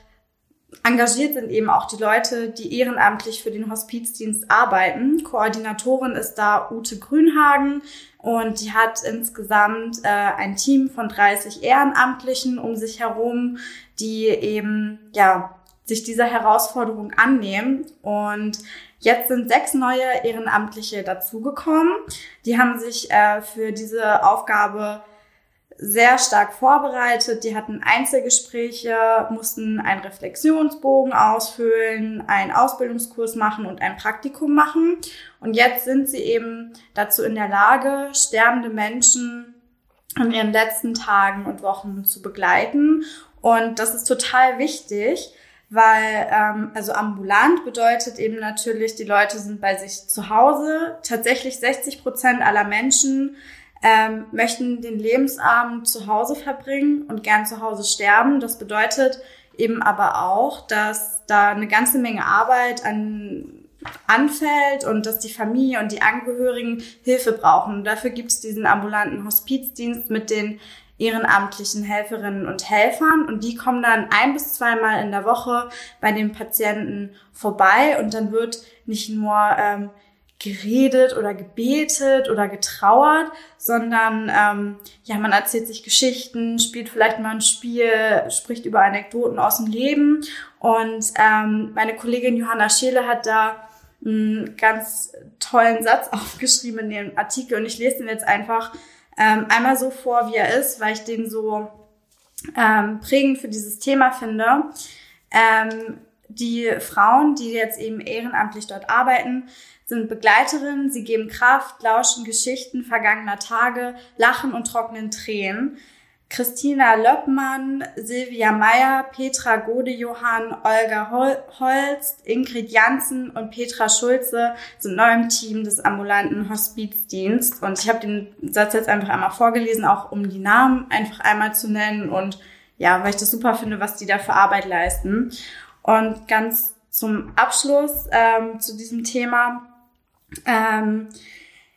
engagiert 0.84 1.34
sind 1.34 1.50
eben 1.50 1.70
auch 1.70 1.88
die 1.88 2.02
Leute, 2.02 2.50
die 2.50 2.80
ehrenamtlich 2.80 3.44
für 3.44 3.52
den 3.52 3.70
Hospizdienst 3.70 4.50
arbeiten. 4.50 5.24
Koordinatorin 5.24 6.14
ist 6.14 6.36
da 6.36 6.70
Ute 6.72 7.00
Grünhagen 7.00 7.82
und 8.18 8.62
die 8.62 8.72
hat 8.72 9.04
insgesamt 9.04 10.00
äh, 10.04 10.08
ein 10.08 10.56
Team 10.56 10.90
von 10.90 11.10
30 11.10 11.64
Ehrenamtlichen 11.64 12.58
um 12.60 12.76
sich 12.76 13.00
herum, 13.00 13.58
die 14.00 14.28
eben 14.28 15.00
ja 15.14 15.56
sich 15.86 16.04
dieser 16.04 16.26
Herausforderung 16.26 17.14
annehmen. 17.14 17.86
Und 18.02 18.60
jetzt 19.00 19.30
sind 19.30 19.50
sechs 19.50 19.74
neue 19.74 20.24
Ehrenamtliche 20.24 21.04
dazugekommen. 21.04 21.94
Die 22.46 22.58
haben 22.58 22.78
sich 22.78 23.10
äh, 23.10 23.42
für 23.42 23.72
diese 23.72 24.24
Aufgabe 24.24 25.02
sehr 25.78 26.18
stark 26.18 26.54
vorbereitet. 26.54 27.44
Die 27.44 27.56
hatten 27.56 27.82
Einzelgespräche, 27.84 29.28
mussten 29.30 29.80
einen 29.80 30.02
Reflexionsbogen 30.02 31.14
ausfüllen, 31.14 32.24
einen 32.28 32.52
Ausbildungskurs 32.52 33.36
machen 33.36 33.66
und 33.66 33.82
ein 33.82 33.98
Praktikum 33.98 34.56
machen. 34.56 34.98
Und 35.40 35.56
jetzt 35.56 35.86
sind 35.86 36.10
sie 36.10 36.22
eben 36.22 36.74
dazu 36.96 37.24
in 37.24 37.36
der 37.36 37.48
Lage, 37.48 38.10
sterbende 38.14 38.70
Menschen 38.70 39.54
in 40.16 40.32
ihren 40.32 40.52
letzten 40.52 40.96
Tagen 40.96 41.46
und 41.46 41.62
Wochen 41.62 42.04
zu 42.06 42.22
begleiten. 42.22 43.04
Und 43.42 43.78
das 43.78 43.94
ist 43.94 44.06
total 44.06 44.58
wichtig, 44.58 45.32
weil 45.70 46.28
ähm, 46.32 46.72
also 46.74 46.94
ambulant 46.94 47.66
bedeutet 47.66 48.18
eben 48.18 48.40
natürlich, 48.40 48.96
die 48.96 49.04
Leute 49.04 49.38
sind 49.38 49.62
bei 49.62 49.76
sich 49.76 50.08
zu 50.08 50.30
Hause. 50.30 50.98
Tatsächlich 51.04 51.60
60 51.60 52.02
Prozent 52.02 52.42
aller 52.42 52.64
Menschen 52.64 53.36
ähm, 53.84 54.26
möchten 54.32 54.82
den 54.82 55.00
Lebensabend 55.00 55.88
zu 55.88 56.08
Hause 56.08 56.36
verbringen 56.36 57.04
und 57.04 57.24
gern 57.24 57.46
zu 57.46 57.62
Hause 57.62 57.84
sterben. 57.84 58.40
Das 58.40 58.58
bedeutet 58.58 59.20
eben 59.58 59.82
aber 59.82 60.24
auch, 60.24 60.68
dass 60.68 61.26
da 61.26 61.50
eine 61.50 61.68
ganze 61.68 62.00
Menge 62.00 62.26
Arbeit 62.26 62.86
an 62.86 63.68
anfällt 64.06 64.84
und 64.86 65.06
dass 65.06 65.20
die 65.20 65.32
Familie 65.32 65.80
und 65.80 65.92
die 65.92 66.02
Angehörigen 66.02 66.84
Hilfe 67.04 67.32
brauchen. 67.32 67.84
Dafür 67.84 68.10
gibt 68.10 68.32
es 68.32 68.40
diesen 68.40 68.66
ambulanten 68.66 69.26
Hospizdienst 69.26 70.10
mit 70.10 70.30
den 70.30 70.60
ehrenamtlichen 70.98 71.84
Helferinnen 71.84 72.48
und 72.48 72.70
Helfern 72.70 73.28
und 73.28 73.44
die 73.44 73.56
kommen 73.56 73.84
dann 73.84 74.08
ein 74.10 74.34
bis 74.34 74.54
zweimal 74.56 75.04
in 75.04 75.12
der 75.12 75.26
Woche 75.26 75.70
bei 76.02 76.12
den 76.12 76.32
Patienten 76.32 77.12
vorbei 77.32 78.00
und 78.00 78.14
dann 78.16 78.32
wird 78.32 78.64
nicht 78.88 79.10
nur 79.10 79.38
ähm, 79.58 79.92
geredet 80.40 81.18
oder 81.18 81.34
gebetet 81.34 82.30
oder 82.30 82.48
getrauert, 82.48 83.32
sondern 83.58 84.32
ähm, 84.34 84.76
ja, 85.04 85.18
man 85.18 85.32
erzählt 85.32 85.68
sich 85.68 85.84
Geschichten, 85.84 86.60
spielt 86.60 86.90
vielleicht 86.90 87.20
mal 87.20 87.32
ein 87.32 87.42
Spiel, 87.42 87.90
spricht 88.30 88.66
über 88.66 88.82
Anekdoten 88.82 89.40
aus 89.40 89.58
dem 89.58 89.68
Leben. 89.68 90.24
Und 90.60 91.06
ähm, 91.18 91.72
meine 91.74 91.96
Kollegin 91.96 92.38
Johanna 92.38 92.70
Scheele 92.70 93.08
hat 93.08 93.26
da 93.26 93.68
einen 94.06 94.56
ganz 94.58 95.14
tollen 95.40 95.84
Satz 95.84 96.08
aufgeschrieben 96.12 96.80
in 96.82 96.90
dem 96.90 97.18
Artikel 97.18 97.58
und 97.58 97.66
ich 97.66 97.80
lese 97.80 97.98
den 97.98 98.08
jetzt 98.08 98.28
einfach 98.28 98.74
ähm, 99.18 99.48
einmal 99.50 99.76
so 99.76 99.90
vor, 99.90 100.32
wie 100.32 100.36
er 100.36 100.60
ist, 100.60 100.80
weil 100.80 100.94
ich 100.94 101.04
den 101.04 101.28
so 101.28 101.68
ähm, 102.56 103.00
prägend 103.00 103.40
für 103.40 103.48
dieses 103.48 103.80
Thema 103.80 104.12
finde. 104.12 104.66
Ähm, 105.32 105.98
die 106.30 106.72
Frauen, 106.80 107.36
die 107.36 107.52
jetzt 107.52 107.80
eben 107.80 108.00
ehrenamtlich 108.02 108.68
dort 108.68 108.90
arbeiten, 108.90 109.50
sind 109.88 110.10
Begleiterinnen, 110.10 110.92
sie 110.92 111.06
geben 111.06 111.30
Kraft, 111.30 111.82
lauschen 111.82 112.26
Geschichten 112.26 112.84
vergangener 112.84 113.40
Tage, 113.40 113.96
lachen 114.18 114.54
und 114.54 114.68
trocknen 114.68 115.12
Tränen. 115.12 115.78
Christina 116.30 116.96
Löppmann, 116.96 117.86
Silvia 117.96 118.52
Meyer, 118.52 119.06
Petra 119.16 119.56
Gode-Johann, 119.56 120.58
Olga 120.62 121.10
Holst, 121.60 122.28
Ingrid 122.28 122.70
Janssen 122.70 123.30
und 123.30 123.52
Petra 123.52 123.88
Schulze 123.88 124.56
sind 124.78 124.98
neu 124.98 125.14
im 125.14 125.30
Team 125.30 125.64
des 125.64 125.80
ambulanten 125.80 126.50
Hospizdienst. 126.50 127.64
Und 127.64 127.80
ich 127.80 127.88
habe 127.88 128.02
den 128.02 128.36
Satz 128.42 128.74
jetzt 128.74 128.90
einfach 128.90 129.08
einmal 129.08 129.32
vorgelesen, 129.32 129.86
auch 129.86 130.12
um 130.12 130.28
die 130.30 130.40
Namen 130.40 130.88
einfach 130.90 131.22
einmal 131.22 131.56
zu 131.56 131.72
nennen 131.72 132.10
und 132.10 132.40
ja, 132.78 133.02
weil 133.02 133.12
ich 133.12 133.16
das 133.16 133.32
super 133.32 133.56
finde, 133.56 133.80
was 133.80 133.96
die 133.96 134.06
da 134.06 134.20
für 134.20 134.34
Arbeit 134.34 134.66
leisten. 134.66 135.32
Und 135.82 136.28
ganz 136.28 136.76
zum 136.90 137.32
Abschluss 137.38 138.08
ähm, 138.12 138.60
zu 138.60 138.76
diesem 138.76 139.06
Thema 139.06 139.77
ähm, 140.46 141.10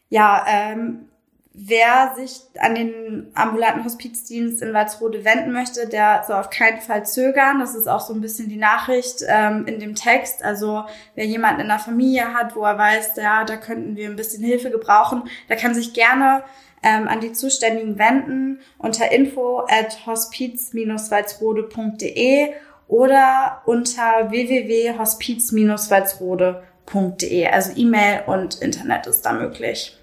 ja, 0.09 0.45
ähm, 0.49 1.11
wer 1.53 2.15
sich 2.17 2.41
an 2.59 2.75
den 2.75 3.31
ambulanten 3.35 3.85
Hospizdienst 3.85 4.63
in 4.63 4.73
Walsrode 4.73 5.23
wenden 5.25 5.53
möchte, 5.53 5.87
der 5.89 6.25
soll 6.27 6.37
auf 6.37 6.49
keinen 6.51 6.81
Fall 6.81 7.07
zögern. 7.07 7.61
Das 7.61 7.75
ist 7.75 7.89
auch 7.89 8.01
so 8.01 8.15
ein 8.15 8.21
bisschen 8.21 8.49
die 8.49 8.57
Nachricht 8.57 9.23
ähm, 9.27 9.67
in 9.67 9.81
dem 9.81 9.95
Text. 9.95 10.45
Also 10.45 10.85
wer 11.15 11.27
jemanden 11.27 11.61
in 11.63 11.69
der 11.69 11.79
Familie 11.79 12.35
hat, 12.35 12.57
wo 12.57 12.65
er 12.65 12.77
weiß, 12.79 13.17
ja, 13.17 13.45
da 13.45 13.57
könnten 13.57 13.97
wir 13.97 14.09
ein 14.09 14.17
bisschen 14.17 14.45
Hilfe 14.45 14.71
gebrauchen, 14.71 15.25
der 15.49 15.57
kann 15.57 15.75
sich 15.75 15.93
gerne 15.93 16.45
ähm, 16.83 17.09
an 17.09 17.21
die 17.21 17.33
Zuständigen 17.33 17.99
wenden 17.99 18.61
unter 18.79 19.13
info 19.13 19.67
at 19.69 20.07
hospiz-walsrode.de 20.07 22.55
oder 22.89 23.61
unter 23.67 24.31
www.hospiz-walsrode.de 24.31 26.70
www.ecom.de. 26.93 27.47
Also 27.47 27.73
E-Mail 27.77 28.23
und 28.27 28.57
Internet 28.57 29.07
ist 29.07 29.23
da 29.23 29.33
möglich. 29.33 29.97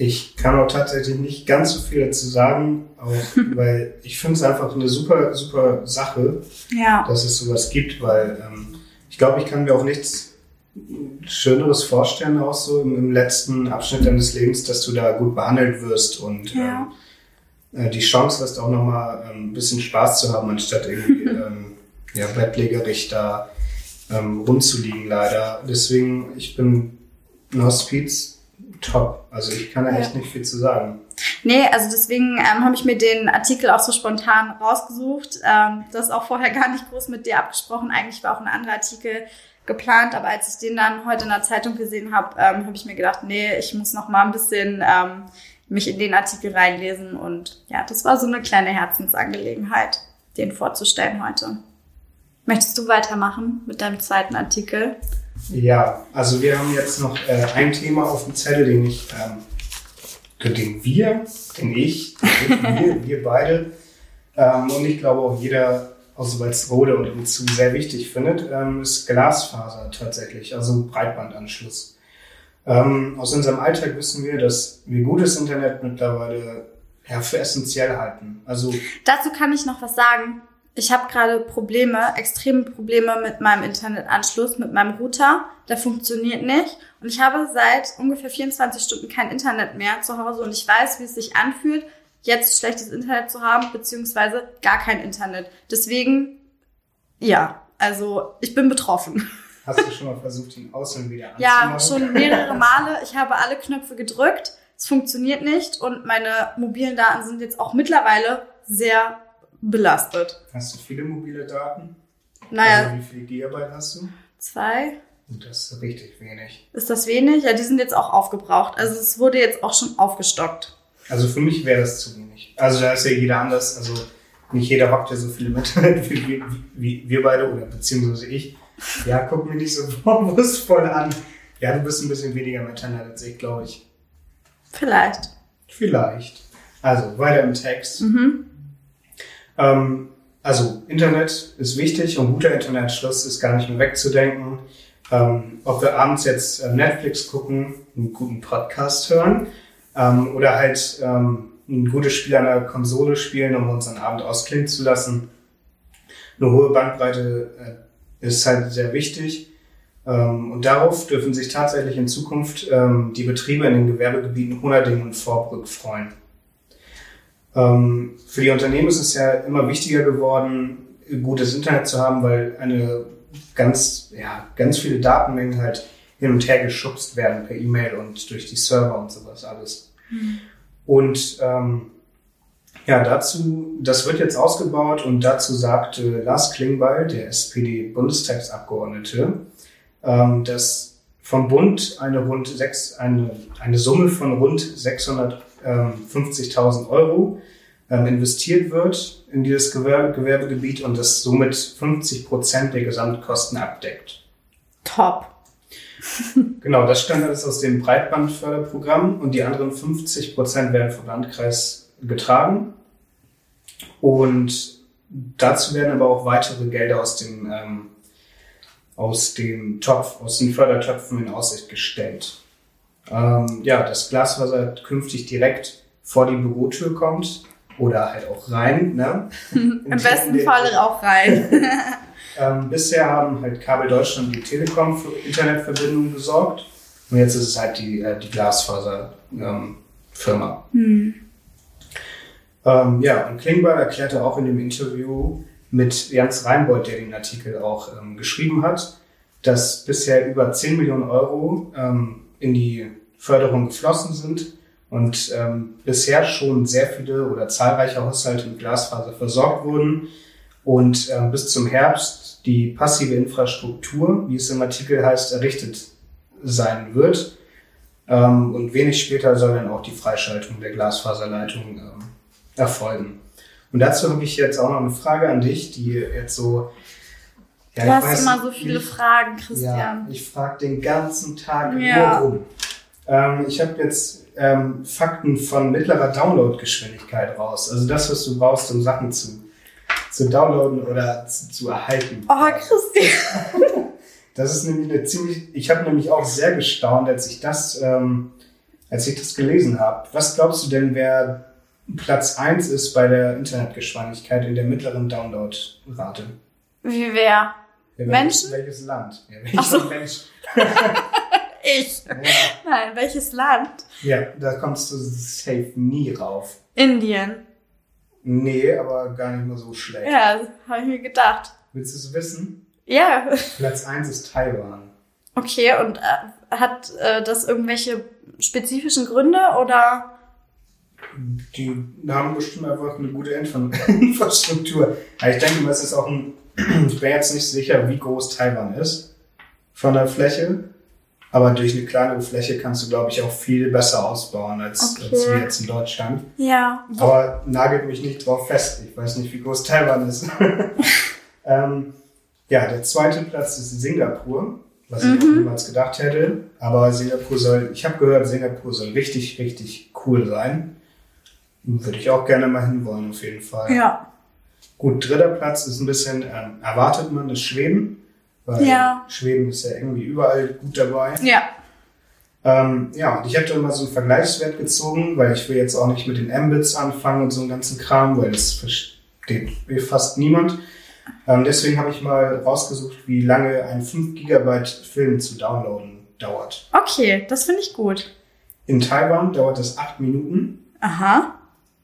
Ich 0.00 0.36
kann 0.36 0.58
auch 0.58 0.68
tatsächlich 0.68 1.16
nicht 1.16 1.46
ganz 1.46 1.72
so 1.72 1.80
viel 1.80 2.06
dazu 2.06 2.28
sagen, 2.28 2.86
auch, 2.98 3.12
weil 3.54 3.94
ich 4.02 4.20
finde 4.20 4.34
es 4.34 4.42
einfach 4.42 4.74
eine 4.74 4.88
super, 4.88 5.34
super 5.34 5.86
Sache, 5.86 6.42
ja. 6.70 7.04
dass 7.08 7.24
es 7.24 7.38
sowas 7.38 7.70
gibt, 7.70 8.00
weil 8.00 8.40
ähm, 8.46 8.76
ich 9.10 9.18
glaube, 9.18 9.40
ich 9.40 9.46
kann 9.46 9.64
mir 9.64 9.74
auch 9.74 9.84
nichts 9.84 10.34
Schöneres 11.26 11.82
vorstellen, 11.82 12.38
auch 12.38 12.54
so 12.54 12.80
im, 12.82 12.94
im, 12.94 13.12
letzten 13.12 13.66
Abschnitt 13.66 14.06
deines 14.06 14.34
Lebens, 14.34 14.62
dass 14.62 14.82
du 14.82 14.92
da 14.92 15.12
gut 15.12 15.34
behandelt 15.34 15.82
wirst 15.82 16.20
und 16.20 16.54
ja. 16.54 16.88
ähm, 17.74 17.86
äh, 17.86 17.90
die 17.90 17.98
Chance 17.98 18.44
hast, 18.44 18.58
auch 18.58 18.70
nochmal 18.70 19.28
ähm, 19.28 19.50
ein 19.50 19.52
bisschen 19.52 19.80
Spaß 19.80 20.20
zu 20.20 20.32
haben, 20.32 20.48
anstatt 20.50 20.86
irgendwie 20.86 21.24
ähm, 21.28 21.72
ja, 22.14 22.28
bettlägerig 22.28 23.08
da 23.08 23.50
ähm, 24.10 24.42
rumzuliegen 24.42 25.08
leider. 25.08 25.62
Deswegen, 25.68 26.36
ich 26.36 26.56
bin 26.56 26.98
ein 27.52 27.62
Hospiz 27.62 28.38
top. 28.80 29.26
Also 29.30 29.52
ich 29.52 29.72
kann 29.72 29.84
da 29.84 29.90
ja. 29.90 29.98
echt 29.98 30.14
nicht 30.14 30.30
viel 30.30 30.42
zu 30.42 30.58
sagen. 30.58 31.00
Nee, 31.42 31.66
also 31.72 31.88
deswegen 31.90 32.38
ähm, 32.38 32.64
habe 32.64 32.74
ich 32.74 32.84
mir 32.84 32.96
den 32.96 33.28
Artikel 33.28 33.70
auch 33.70 33.80
so 33.80 33.92
spontan 33.92 34.52
rausgesucht. 34.60 35.40
Ähm, 35.44 35.84
das 35.92 36.06
ist 36.06 36.10
auch 36.12 36.24
vorher 36.24 36.50
gar 36.54 36.70
nicht 36.70 36.88
groß 36.90 37.08
mit 37.08 37.26
dir 37.26 37.38
abgesprochen. 37.38 37.90
Eigentlich 37.90 38.22
war 38.22 38.36
auch 38.36 38.40
ein 38.40 38.48
anderer 38.48 38.74
Artikel 38.74 39.26
geplant, 39.66 40.14
aber 40.14 40.28
als 40.28 40.48
ich 40.48 40.58
den 40.68 40.76
dann 40.76 41.04
heute 41.06 41.24
in 41.24 41.30
der 41.30 41.42
Zeitung 41.42 41.76
gesehen 41.76 42.14
habe, 42.14 42.36
ähm, 42.38 42.64
habe 42.66 42.74
ich 42.74 42.86
mir 42.86 42.94
gedacht, 42.94 43.20
nee, 43.22 43.56
ich 43.58 43.74
muss 43.74 43.92
noch 43.92 44.08
mal 44.08 44.24
ein 44.24 44.32
bisschen 44.32 44.82
ähm, 44.82 45.24
mich 45.68 45.88
in 45.88 45.98
den 45.98 46.14
Artikel 46.14 46.52
reinlesen 46.52 47.14
und 47.14 47.62
ja, 47.68 47.84
das 47.86 48.04
war 48.04 48.16
so 48.16 48.26
eine 48.26 48.40
kleine 48.40 48.70
Herzensangelegenheit, 48.70 50.00
den 50.38 50.52
vorzustellen 50.52 51.22
heute. 51.26 51.58
Möchtest 52.48 52.78
du 52.78 52.88
weitermachen 52.88 53.60
mit 53.66 53.82
deinem 53.82 54.00
zweiten 54.00 54.34
Artikel? 54.34 54.96
Ja, 55.50 56.06
also 56.14 56.40
wir 56.40 56.58
haben 56.58 56.72
jetzt 56.72 56.98
noch 56.98 57.14
äh, 57.28 57.44
ein 57.54 57.74
Thema 57.74 58.04
auf 58.04 58.24
dem 58.24 58.34
Zettel, 58.34 58.64
den 58.64 58.86
ich, 58.86 59.06
ähm, 59.12 59.42
den 60.54 60.82
wir, 60.82 61.26
den 61.58 61.76
ich, 61.76 62.16
wir, 62.22 63.02
wir 63.06 63.22
beide 63.22 63.72
ähm, 64.34 64.70
und 64.70 64.86
ich 64.86 64.96
glaube 64.96 65.20
auch 65.20 65.38
jeder 65.38 65.92
aus 66.16 66.40
Walsrode 66.40 66.96
und 66.96 67.04
hinzu 67.04 67.44
sehr 67.52 67.74
wichtig 67.74 68.10
findet, 68.10 68.50
ähm, 68.50 68.80
ist 68.80 69.06
Glasfaser 69.06 69.90
tatsächlich, 69.90 70.54
also 70.54 70.86
Breitbandanschluss. 70.86 71.98
Ähm, 72.64 73.20
aus 73.20 73.34
unserem 73.34 73.60
Alltag 73.60 73.94
wissen 73.94 74.24
wir, 74.24 74.38
dass 74.38 74.80
wir 74.86 75.04
gutes 75.04 75.36
Internet 75.36 75.82
mittlerweile 75.82 76.64
ja, 77.06 77.20
für 77.20 77.40
essentiell 77.40 77.94
halten. 77.94 78.40
Also 78.46 78.72
dazu 79.04 79.28
kann 79.36 79.52
ich 79.52 79.66
noch 79.66 79.82
was 79.82 79.94
sagen 79.94 80.40
ich 80.78 80.92
habe 80.92 81.10
gerade 81.10 81.40
Probleme, 81.40 82.14
extreme 82.16 82.62
Probleme 82.62 83.20
mit 83.20 83.40
meinem 83.40 83.64
Internetanschluss, 83.64 84.58
mit 84.58 84.72
meinem 84.72 84.96
Router. 84.96 85.44
Der 85.68 85.76
funktioniert 85.76 86.42
nicht. 86.42 86.78
Und 87.00 87.08
ich 87.08 87.20
habe 87.20 87.48
seit 87.52 87.98
ungefähr 87.98 88.30
24 88.30 88.82
Stunden 88.82 89.08
kein 89.08 89.30
Internet 89.30 89.74
mehr 89.74 90.02
zu 90.02 90.18
Hause 90.18 90.42
und 90.42 90.52
ich 90.52 90.66
weiß, 90.66 91.00
wie 91.00 91.04
es 91.04 91.14
sich 91.14 91.34
anfühlt, 91.36 91.84
jetzt 92.22 92.58
schlechtes 92.58 92.88
Internet 92.88 93.30
zu 93.30 93.40
haben, 93.40 93.72
beziehungsweise 93.72 94.48
gar 94.62 94.78
kein 94.78 95.00
Internet. 95.00 95.50
Deswegen, 95.70 96.40
ja, 97.18 97.62
also 97.78 98.34
ich 98.40 98.54
bin 98.54 98.68
betroffen. 98.68 99.28
Hast 99.66 99.80
du 99.80 99.90
schon 99.90 100.06
mal 100.06 100.20
versucht, 100.20 100.56
ihn 100.56 100.72
außen 100.72 101.10
wieder 101.10 101.30
anzumachen? 101.34 101.70
Ja, 101.72 101.80
schon 101.80 102.12
mehrere 102.12 102.54
Male. 102.54 102.98
Ich 103.02 103.16
habe 103.16 103.34
alle 103.34 103.56
Knöpfe 103.56 103.96
gedrückt. 103.96 104.52
Es 104.76 104.86
funktioniert 104.86 105.42
nicht 105.42 105.80
und 105.80 106.06
meine 106.06 106.52
mobilen 106.56 106.96
Daten 106.96 107.26
sind 107.26 107.40
jetzt 107.40 107.58
auch 107.58 107.74
mittlerweile 107.74 108.46
sehr 108.64 109.18
belastet. 109.60 110.40
Hast 110.52 110.74
du 110.74 110.78
viele 110.78 111.04
mobile 111.04 111.46
Daten? 111.46 111.96
Naja. 112.50 112.90
Also 112.90 112.96
wie 112.96 113.02
viele 113.02 113.24
Gigabyte 113.24 113.70
hast 113.72 113.96
du? 113.96 114.08
Zwei. 114.38 115.00
Und 115.28 115.44
das 115.44 115.70
ist 115.72 115.82
richtig 115.82 116.20
wenig. 116.20 116.68
Ist 116.72 116.88
das 116.88 117.06
wenig? 117.06 117.44
Ja, 117.44 117.52
die 117.52 117.62
sind 117.62 117.78
jetzt 117.78 117.94
auch 117.94 118.12
aufgebraucht. 118.12 118.78
Also 118.78 118.98
es 118.98 119.18
wurde 119.18 119.38
jetzt 119.38 119.62
auch 119.62 119.74
schon 119.74 119.98
aufgestockt. 119.98 120.76
Also 121.08 121.28
für 121.28 121.40
mich 121.40 121.64
wäre 121.64 121.82
das 121.82 122.00
zu 122.00 122.16
wenig. 122.16 122.54
Also 122.56 122.80
da 122.80 122.92
ist 122.92 123.04
ja 123.04 123.12
jeder 123.12 123.40
anders. 123.40 123.76
Also 123.76 123.94
nicht 124.52 124.70
jeder 124.70 124.90
hockt 124.90 125.10
ja 125.10 125.16
so 125.16 125.28
viel 125.28 125.50
mit 125.50 125.76
wie, 126.10 126.26
wie, 126.26 126.42
wie 126.74 127.08
wir 127.08 127.22
beide 127.22 127.52
oder 127.52 127.66
beziehungsweise 127.66 128.26
ich. 128.26 128.56
Ja, 129.04 129.18
guck 129.26 129.48
mir 129.48 129.56
nicht 129.56 129.74
so 129.74 129.86
vorwurfsvoll 130.02 130.88
an. 130.88 131.14
Ja, 131.60 131.76
du 131.76 131.80
bist 131.82 132.02
ein 132.02 132.08
bisschen 132.08 132.34
weniger 132.34 132.68
Internet 132.68 133.10
als 133.10 133.22
ich, 133.22 133.36
glaube 133.36 133.64
ich. 133.64 133.86
Vielleicht. 134.72 135.30
Vielleicht. 135.66 136.42
Also 136.80 137.18
weiter 137.18 137.42
im 137.42 137.52
Text. 137.54 138.00
Mhm. 138.00 138.46
Ähm, 139.58 140.08
also 140.42 140.82
Internet 140.88 141.54
ist 141.58 141.76
wichtig 141.76 142.18
und 142.18 142.32
guter 142.32 142.54
Internetschluss 142.54 143.26
ist 143.26 143.40
gar 143.40 143.56
nicht 143.56 143.68
mehr 143.68 143.78
wegzudenken. 143.78 144.60
Ähm, 145.10 145.60
ob 145.64 145.82
wir 145.82 145.98
abends 145.98 146.24
jetzt 146.24 146.60
äh, 146.60 146.72
Netflix 146.72 147.28
gucken, 147.28 147.74
einen 147.96 148.12
guten 148.12 148.40
Podcast 148.40 149.10
hören 149.10 149.48
ähm, 149.96 150.34
oder 150.36 150.56
halt 150.56 151.00
ähm, 151.02 151.50
ein 151.68 151.90
gutes 151.90 152.14
Spiel 152.14 152.36
an 152.36 152.44
der 152.44 152.60
Konsole 152.62 153.16
spielen, 153.16 153.56
um 153.56 153.68
unseren 153.68 153.98
Abend 153.98 154.22
ausklingen 154.22 154.68
zu 154.68 154.84
lassen. 154.84 155.28
Eine 156.40 156.52
hohe 156.52 156.70
Bandbreite 156.70 157.50
äh, 158.20 158.26
ist 158.26 158.46
halt 158.46 158.72
sehr 158.72 158.92
wichtig. 158.92 159.52
Ähm, 160.06 160.52
und 160.52 160.64
darauf 160.64 161.06
dürfen 161.06 161.34
sich 161.34 161.48
tatsächlich 161.48 161.96
in 161.96 162.08
Zukunft 162.08 162.68
ähm, 162.70 163.12
die 163.14 163.24
Betriebe 163.24 163.66
in 163.66 163.74
den 163.74 163.86
Gewerbegebieten 163.86 164.62
Honerding 164.62 165.02
und 165.02 165.14
Vorbrück 165.14 165.68
freuen. 165.68 166.12
Ähm, 167.54 168.18
für 168.26 168.42
die 168.42 168.50
Unternehmen 168.50 168.88
ist 168.88 169.00
es 169.00 169.14
ja 169.14 169.30
immer 169.32 169.68
wichtiger 169.68 170.02
geworden, 170.02 170.78
gutes 171.22 171.54
Internet 171.54 171.88
zu 171.88 171.98
haben, 171.98 172.22
weil 172.22 172.56
eine 172.58 173.06
ganz, 173.54 174.12
ja, 174.16 174.46
ganz 174.56 174.78
viele 174.78 175.00
Datenmengen 175.00 175.60
halt 175.60 175.86
hin 176.18 176.32
und 176.32 176.48
her 176.48 176.64
geschubst 176.64 177.16
werden 177.16 177.46
per 177.46 177.56
E-Mail 177.56 177.94
und 177.94 178.30
durch 178.30 178.46
die 178.46 178.56
Server 178.56 178.98
und 178.98 179.12
sowas 179.12 179.44
alles. 179.44 179.92
Mhm. 180.10 180.38
Und 180.86 181.38
ähm, 181.42 181.90
ja, 182.86 183.04
dazu, 183.04 183.76
das 183.82 184.06
wird 184.06 184.18
jetzt 184.18 184.36
ausgebaut 184.36 185.04
und 185.04 185.20
dazu 185.20 185.54
sagte 185.54 186.22
Lars 186.22 186.52
Klingbeil, 186.52 187.06
der 187.06 187.28
SPD-Bundestagsabgeordnete, 187.28 189.34
ähm, 190.02 190.44
dass 190.44 190.94
vom 191.20 191.48
Bund 191.48 191.98
eine 192.00 192.20
rund 192.20 192.48
sechs, 192.48 192.94
eine, 192.94 193.32
eine 193.60 193.76
Summe 193.76 194.08
von 194.08 194.38
rund 194.38 194.62
650.000 195.64 196.88
Euro 196.88 197.40
ähm, 197.90 198.06
investiert 198.06 198.70
wird 198.70 199.24
in 199.32 199.44
dieses 199.44 199.72
Gewerbe, 199.72 200.12
Gewerbegebiet 200.12 200.82
und 200.82 200.96
das 200.96 201.22
somit 201.22 201.54
50 201.54 202.26
Prozent 202.26 202.74
der 202.74 202.84
Gesamtkosten 202.84 203.58
abdeckt. 203.58 204.24
Top. 204.84 205.26
genau, 206.60 206.86
das 206.86 207.02
stammt 207.02 207.24
alles 207.24 207.44
aus 207.44 207.60
dem 207.60 207.80
Breitbandförderprogramm 207.80 209.20
und 209.20 209.32
die 209.32 209.42
anderen 209.42 209.72
50 209.72 210.34
Prozent 210.34 210.72
werden 210.72 210.92
vom 210.92 211.06
Landkreis 211.06 211.90
getragen. 212.02 212.74
Und 214.00 214.78
dazu 215.08 215.74
werden 215.74 215.92
aber 215.92 216.08
auch 216.08 216.24
weitere 216.24 216.66
Gelder 216.66 217.00
aus 217.00 217.16
dem, 217.16 217.50
ähm, 217.52 217.86
aus 218.96 219.34
dem 219.34 219.80
Topf, 219.80 220.20
aus 220.20 220.38
den 220.38 220.52
Fördertöpfen 220.52 221.18
in 221.18 221.32
Aussicht 221.32 221.68
gestellt. 221.68 222.38
Ähm, 223.10 223.60
ja, 223.62 223.82
das 223.82 224.10
Glaswasser 224.10 224.74
künftig 224.86 225.24
direkt 225.26 225.82
vor 226.02 226.26
die 226.26 226.36
Bürotür 226.36 226.94
kommt 226.94 227.44
oder 227.78 228.12
halt 228.12 228.28
auch 228.28 228.50
rein. 228.50 228.96
Ne? 228.96 229.30
Im 229.52 229.86
besten 229.88 230.38
Fall 230.40 230.74
auch 230.76 231.02
rein. 231.02 231.48
ähm, 232.38 232.68
bisher 232.70 233.06
haben 233.06 233.40
halt 233.42 233.60
Kabel 233.60 233.88
Deutschland 233.88 234.28
und 234.28 234.36
die 234.36 234.42
Telekom 234.42 234.96
für 234.98 235.10
Internetverbindungen 235.26 236.14
gesorgt. 236.14 236.64
Und 237.10 237.18
jetzt 237.18 237.34
ist 237.34 237.48
es 237.48 237.58
halt 237.58 237.78
die, 237.78 238.02
äh, 238.02 238.18
die 238.18 238.30
Glasfaser-Firma. 238.30 240.64
Ähm, 240.74 240.80
hm. 240.80 241.14
ähm, 242.64 243.00
ja, 243.00 243.28
und 243.28 243.40
Klingbeil 243.40 243.78
erklärte 243.78 244.22
auch 244.22 244.38
in 244.38 244.46
dem 244.46 244.58
Interview 244.58 245.42
mit 245.70 246.10
Jans 246.10 246.44
Reinbold, 246.44 246.86
der 246.86 246.98
den 246.98 247.14
Artikel 247.14 247.58
auch 247.58 247.90
ähm, 248.00 248.16
geschrieben 248.16 248.62
hat, 248.62 248.98
dass 249.42 249.84
bisher 249.84 250.28
über 250.28 250.52
10 250.52 250.76
Millionen 250.76 251.04
Euro 251.04 251.72
ähm, 251.76 252.22
in 252.40 252.54
die 252.54 252.90
Förderung 253.18 253.66
geflossen 253.66 254.14
sind 254.14 254.54
und 254.90 255.32
ähm, 255.34 255.74
bisher 255.84 256.24
schon 256.24 256.64
sehr 256.64 256.86
viele 256.86 257.28
oder 257.28 257.48
zahlreiche 257.48 258.02
Haushalte 258.02 258.46
mit 258.46 258.60
Glasfaser 258.60 259.12
versorgt 259.12 259.64
wurden 259.64 260.08
und 260.64 261.10
ähm, 261.10 261.30
bis 261.30 261.50
zum 261.50 261.66
Herbst 261.66 262.40
die 262.46 262.68
passive 262.68 263.14
Infrastruktur, 263.14 264.28
wie 264.28 264.36
es 264.36 264.48
im 264.48 264.62
Artikel 264.62 265.04
heißt, 265.04 265.32
errichtet 265.32 265.88
sein 266.42 266.94
wird. 266.94 267.36
Ähm, 268.06 268.54
und 268.54 268.72
wenig 268.72 269.02
später 269.02 269.36
soll 269.36 269.54
dann 269.54 269.68
auch 269.68 269.82
die 269.82 269.90
Freischaltung 269.90 270.60
der 270.60 270.70
Glasfaserleitung 270.70 271.78
ähm, 271.78 272.04
erfolgen. 272.56 273.20
Und 273.72 273.80
dazu 273.80 274.08
habe 274.10 274.24
ich 274.24 274.36
jetzt 274.36 274.58
auch 274.58 274.70
noch 274.70 274.80
eine 274.80 274.90
Frage 274.90 275.28
an 275.28 275.42
dich, 275.42 275.72
die 275.72 275.92
jetzt 275.92 276.36
so 276.36 276.70
ja, 277.76 277.84
du 277.84 277.94
hast 277.94 278.04
weiß, 278.06 278.22
immer 278.22 278.42
so 278.42 278.50
viele 278.50 278.78
ich, 278.78 278.84
Fragen, 278.84 279.36
Christian. 279.36 279.78
Ja, 279.78 280.06
ich 280.10 280.28
frage 280.28 280.58
den 280.66 280.80
ganzen 280.80 281.36
Tag 281.36 281.78
ja. 281.78 282.20
nur 282.20 282.28
rum. 282.28 282.46
Ähm, 283.08 283.46
ich 283.48 283.60
habe 283.60 283.82
jetzt 283.82 284.26
ähm, 284.36 284.84
Fakten 284.84 285.36
von 285.36 285.72
mittlerer 285.72 286.12
Downloadgeschwindigkeit 286.12 287.38
raus. 287.38 287.70
Also 287.72 287.88
das, 287.88 288.10
was 288.10 288.24
du 288.24 288.38
brauchst, 288.38 288.70
um 288.70 288.82
Sachen 288.82 289.10
zu, 289.10 289.40
zu 290.12 290.28
downloaden 290.28 290.84
oder 290.84 291.26
zu, 291.26 291.48
zu 291.50 291.70
erhalten. 291.70 292.26
Oh, 292.28 292.50
Christian. 292.52 293.62
Das 294.34 294.54
ist 294.54 294.68
nämlich 294.68 294.92
eine 294.92 295.02
ziemlich. 295.02 295.52
Ich 295.52 295.68
habe 295.68 295.82
nämlich 295.82 296.12
auch 296.12 296.24
sehr 296.24 296.54
gestaunt, 296.54 297.08
als 297.08 297.26
ich 297.28 297.40
das, 297.40 297.82
ähm, 297.82 298.30
als 298.88 299.08
ich 299.08 299.16
das 299.16 299.34
gelesen 299.34 299.80
habe. 299.80 300.06
Was 300.12 300.36
glaubst 300.36 300.64
du 300.64 300.70
denn, 300.70 300.94
wer 300.94 301.46
Platz 301.96 302.38
1 302.38 302.68
ist 302.68 302.94
bei 302.94 303.08
der 303.08 303.36
Internetgeschwindigkeit 303.36 304.44
in 304.44 304.54
der 304.54 304.62
mittleren 304.62 305.08
Downloadrate? 305.08 306.22
Wie 306.84 307.12
wer? 307.12 307.52
Ja, 307.96 308.06
Menschen? 308.06 308.52
Welches 308.52 308.84
Land? 308.84 309.26
Ja, 309.28 309.38
welcher 309.42 309.62
so. 309.64 309.88
Mensch? 309.88 310.20
ich. 311.78 312.04
Ja. 312.06 312.14
Nein, 312.64 312.90
welches 312.94 313.32
Land? 313.32 313.70
Ja, 314.02 314.22
da 314.38 314.54
kommst 314.54 314.90
du 314.90 314.96
safe 314.96 315.72
nie 315.76 316.12
rauf. 316.12 316.56
Indien. 316.74 317.46
Nee, 318.22 318.76
aber 318.76 319.14
gar 319.14 319.32
nicht 319.32 319.46
mehr 319.46 319.56
so 319.56 319.72
schlecht. 319.72 320.10
Ja, 320.10 320.40
habe 320.68 320.82
ich 320.82 320.86
mir 320.86 320.98
gedacht. 320.98 321.52
Willst 321.72 321.94
du 321.94 321.98
es 321.98 322.12
wissen? 322.14 322.66
Ja. 322.86 323.28
Platz 323.56 323.86
1 323.86 324.08
ist 324.08 324.32
Taiwan. 324.32 324.90
Okay, 325.34 325.72
und 325.80 325.98
äh, 325.98 326.56
hat 326.56 326.92
äh, 326.98 327.22
das 327.22 327.44
irgendwelche 327.44 328.04
spezifischen 328.38 329.06
Gründe 329.06 329.38
oder? 329.60 330.18
Die 331.56 331.74
haben 332.08 332.34
bestimmt 332.34 332.66
einfach 332.66 332.98
eine 332.98 333.08
gute 333.08 333.30
Infrastruktur. 333.88 334.96
Aber 335.20 335.30
ich 335.30 335.38
denke, 335.38 335.68
es 335.70 335.82
ist 335.82 335.94
auch 335.94 336.06
ein, 336.06 336.34
ich 336.88 337.00
bin 337.00 337.10
jetzt 337.10 337.34
nicht 337.34 337.48
sicher, 337.48 337.88
wie 337.88 337.98
groß 337.98 338.36
Taiwan 338.36 338.74
ist 338.74 339.14
von 339.74 339.94
der 339.94 340.08
Fläche. 340.08 340.64
Aber 341.30 341.50
durch 341.50 341.76
eine 341.76 341.84
kleinere 341.84 342.22
Fläche 342.22 342.58
kannst 342.58 342.84
du, 342.84 342.88
glaube 342.88 343.10
ich, 343.10 343.20
auch 343.20 343.30
viel 343.30 343.70
besser 343.70 344.08
ausbauen 344.08 344.60
als, 344.62 344.96
okay. 344.96 345.08
als 345.12 345.28
wir 345.28 345.38
jetzt 345.38 345.60
in 345.60 345.66
Deutschland. 345.66 346.24
Ja. 346.38 346.86
Aber 346.96 347.42
nagelt 347.46 347.86
mich 347.86 348.02
nicht 348.02 348.24
drauf 348.24 348.48
fest. 348.48 348.82
Ich 348.88 348.96
weiß 348.96 349.18
nicht, 349.18 349.32
wie 349.32 349.42
groß 349.42 349.64
Taiwan 349.64 350.08
ist. 350.08 350.26
ähm, 351.44 351.92
ja, 352.48 352.66
der 352.66 352.82
zweite 352.82 353.22
Platz 353.24 353.58
ist 353.58 353.80
Singapur, 353.80 354.60
was 354.88 355.04
ich 355.04 355.22
mhm. 355.22 355.38
niemals 355.38 355.66
gedacht 355.66 355.98
hätte. 355.98 356.44
Aber 356.58 356.90
Singapur 356.92 357.38
soll, 357.38 357.70
ich 357.74 357.84
habe 357.84 357.98
gehört, 357.98 358.26
Singapur 358.26 358.72
soll 358.72 358.88
richtig, 358.88 359.38
richtig 359.38 359.92
cool 360.06 360.26
sein. 360.26 360.76
Würde 361.64 361.98
ich 361.98 362.08
auch 362.08 362.24
gerne 362.24 362.46
mal 362.46 362.66
hinwollen, 362.66 363.10
auf 363.10 363.22
jeden 363.22 363.42
Fall. 363.42 363.70
Ja. 363.70 364.10
Gut, 364.78 365.06
dritter 365.06 365.28
Platz 365.28 365.66
ist 365.66 365.80
ein 365.80 365.86
bisschen, 365.86 366.22
ähm, 366.22 366.62
erwartet 366.62 367.12
man, 367.12 367.28
ist 367.28 367.42
Schweden. 367.42 368.02
Weil 368.48 368.66
ja. 368.66 369.04
Schweden 369.08 369.50
ist 369.50 369.64
ja 369.64 369.76
irgendwie 369.76 370.04
überall 370.04 370.48
gut 370.54 370.78
dabei. 370.78 371.14
Ja. 371.22 371.42
Ähm, 372.44 372.92
ja, 372.94 373.18
und 373.18 373.26
ich 373.26 373.36
habe 373.36 373.46
da 373.46 373.52
immer 373.52 373.70
so 373.70 373.84
einen 373.84 373.92
Vergleichswert 373.92 374.56
gezogen, 374.56 375.18
weil 375.18 375.34
ich 375.34 375.46
will 375.50 375.58
jetzt 375.58 375.74
auch 375.74 375.86
nicht 375.86 376.08
mit 376.08 376.16
den 376.16 376.28
Mbits 376.46 376.74
anfangen 376.74 377.24
und 377.24 377.30
so 377.30 377.42
einen 377.42 377.50
ganzen 377.50 377.76
Kram, 377.76 378.16
weil 378.16 378.32
das 378.32 378.64
will 379.66 379.80
fast 379.80 380.16
niemand. 380.16 380.58
Ähm, 381.26 381.44
deswegen 381.44 381.78
habe 381.78 381.90
ich 381.90 382.00
mal 382.00 382.36
rausgesucht, 382.36 383.06
wie 383.06 383.20
lange 383.20 383.64
ein 383.64 383.82
5 383.82 384.14
GB 384.14 384.64
Film 384.64 385.20
zu 385.20 385.36
downloaden 385.36 386.06
dauert. 386.18 386.70
Okay, 386.72 387.26
das 387.28 387.44
finde 387.44 387.60
ich 387.60 387.74
gut. 387.74 388.16
In 388.64 388.80
Taiwan 388.80 389.34
dauert 389.34 389.58
es 389.58 389.76
8 389.76 390.00
Minuten, 390.00 390.64
Aha. 390.80 391.37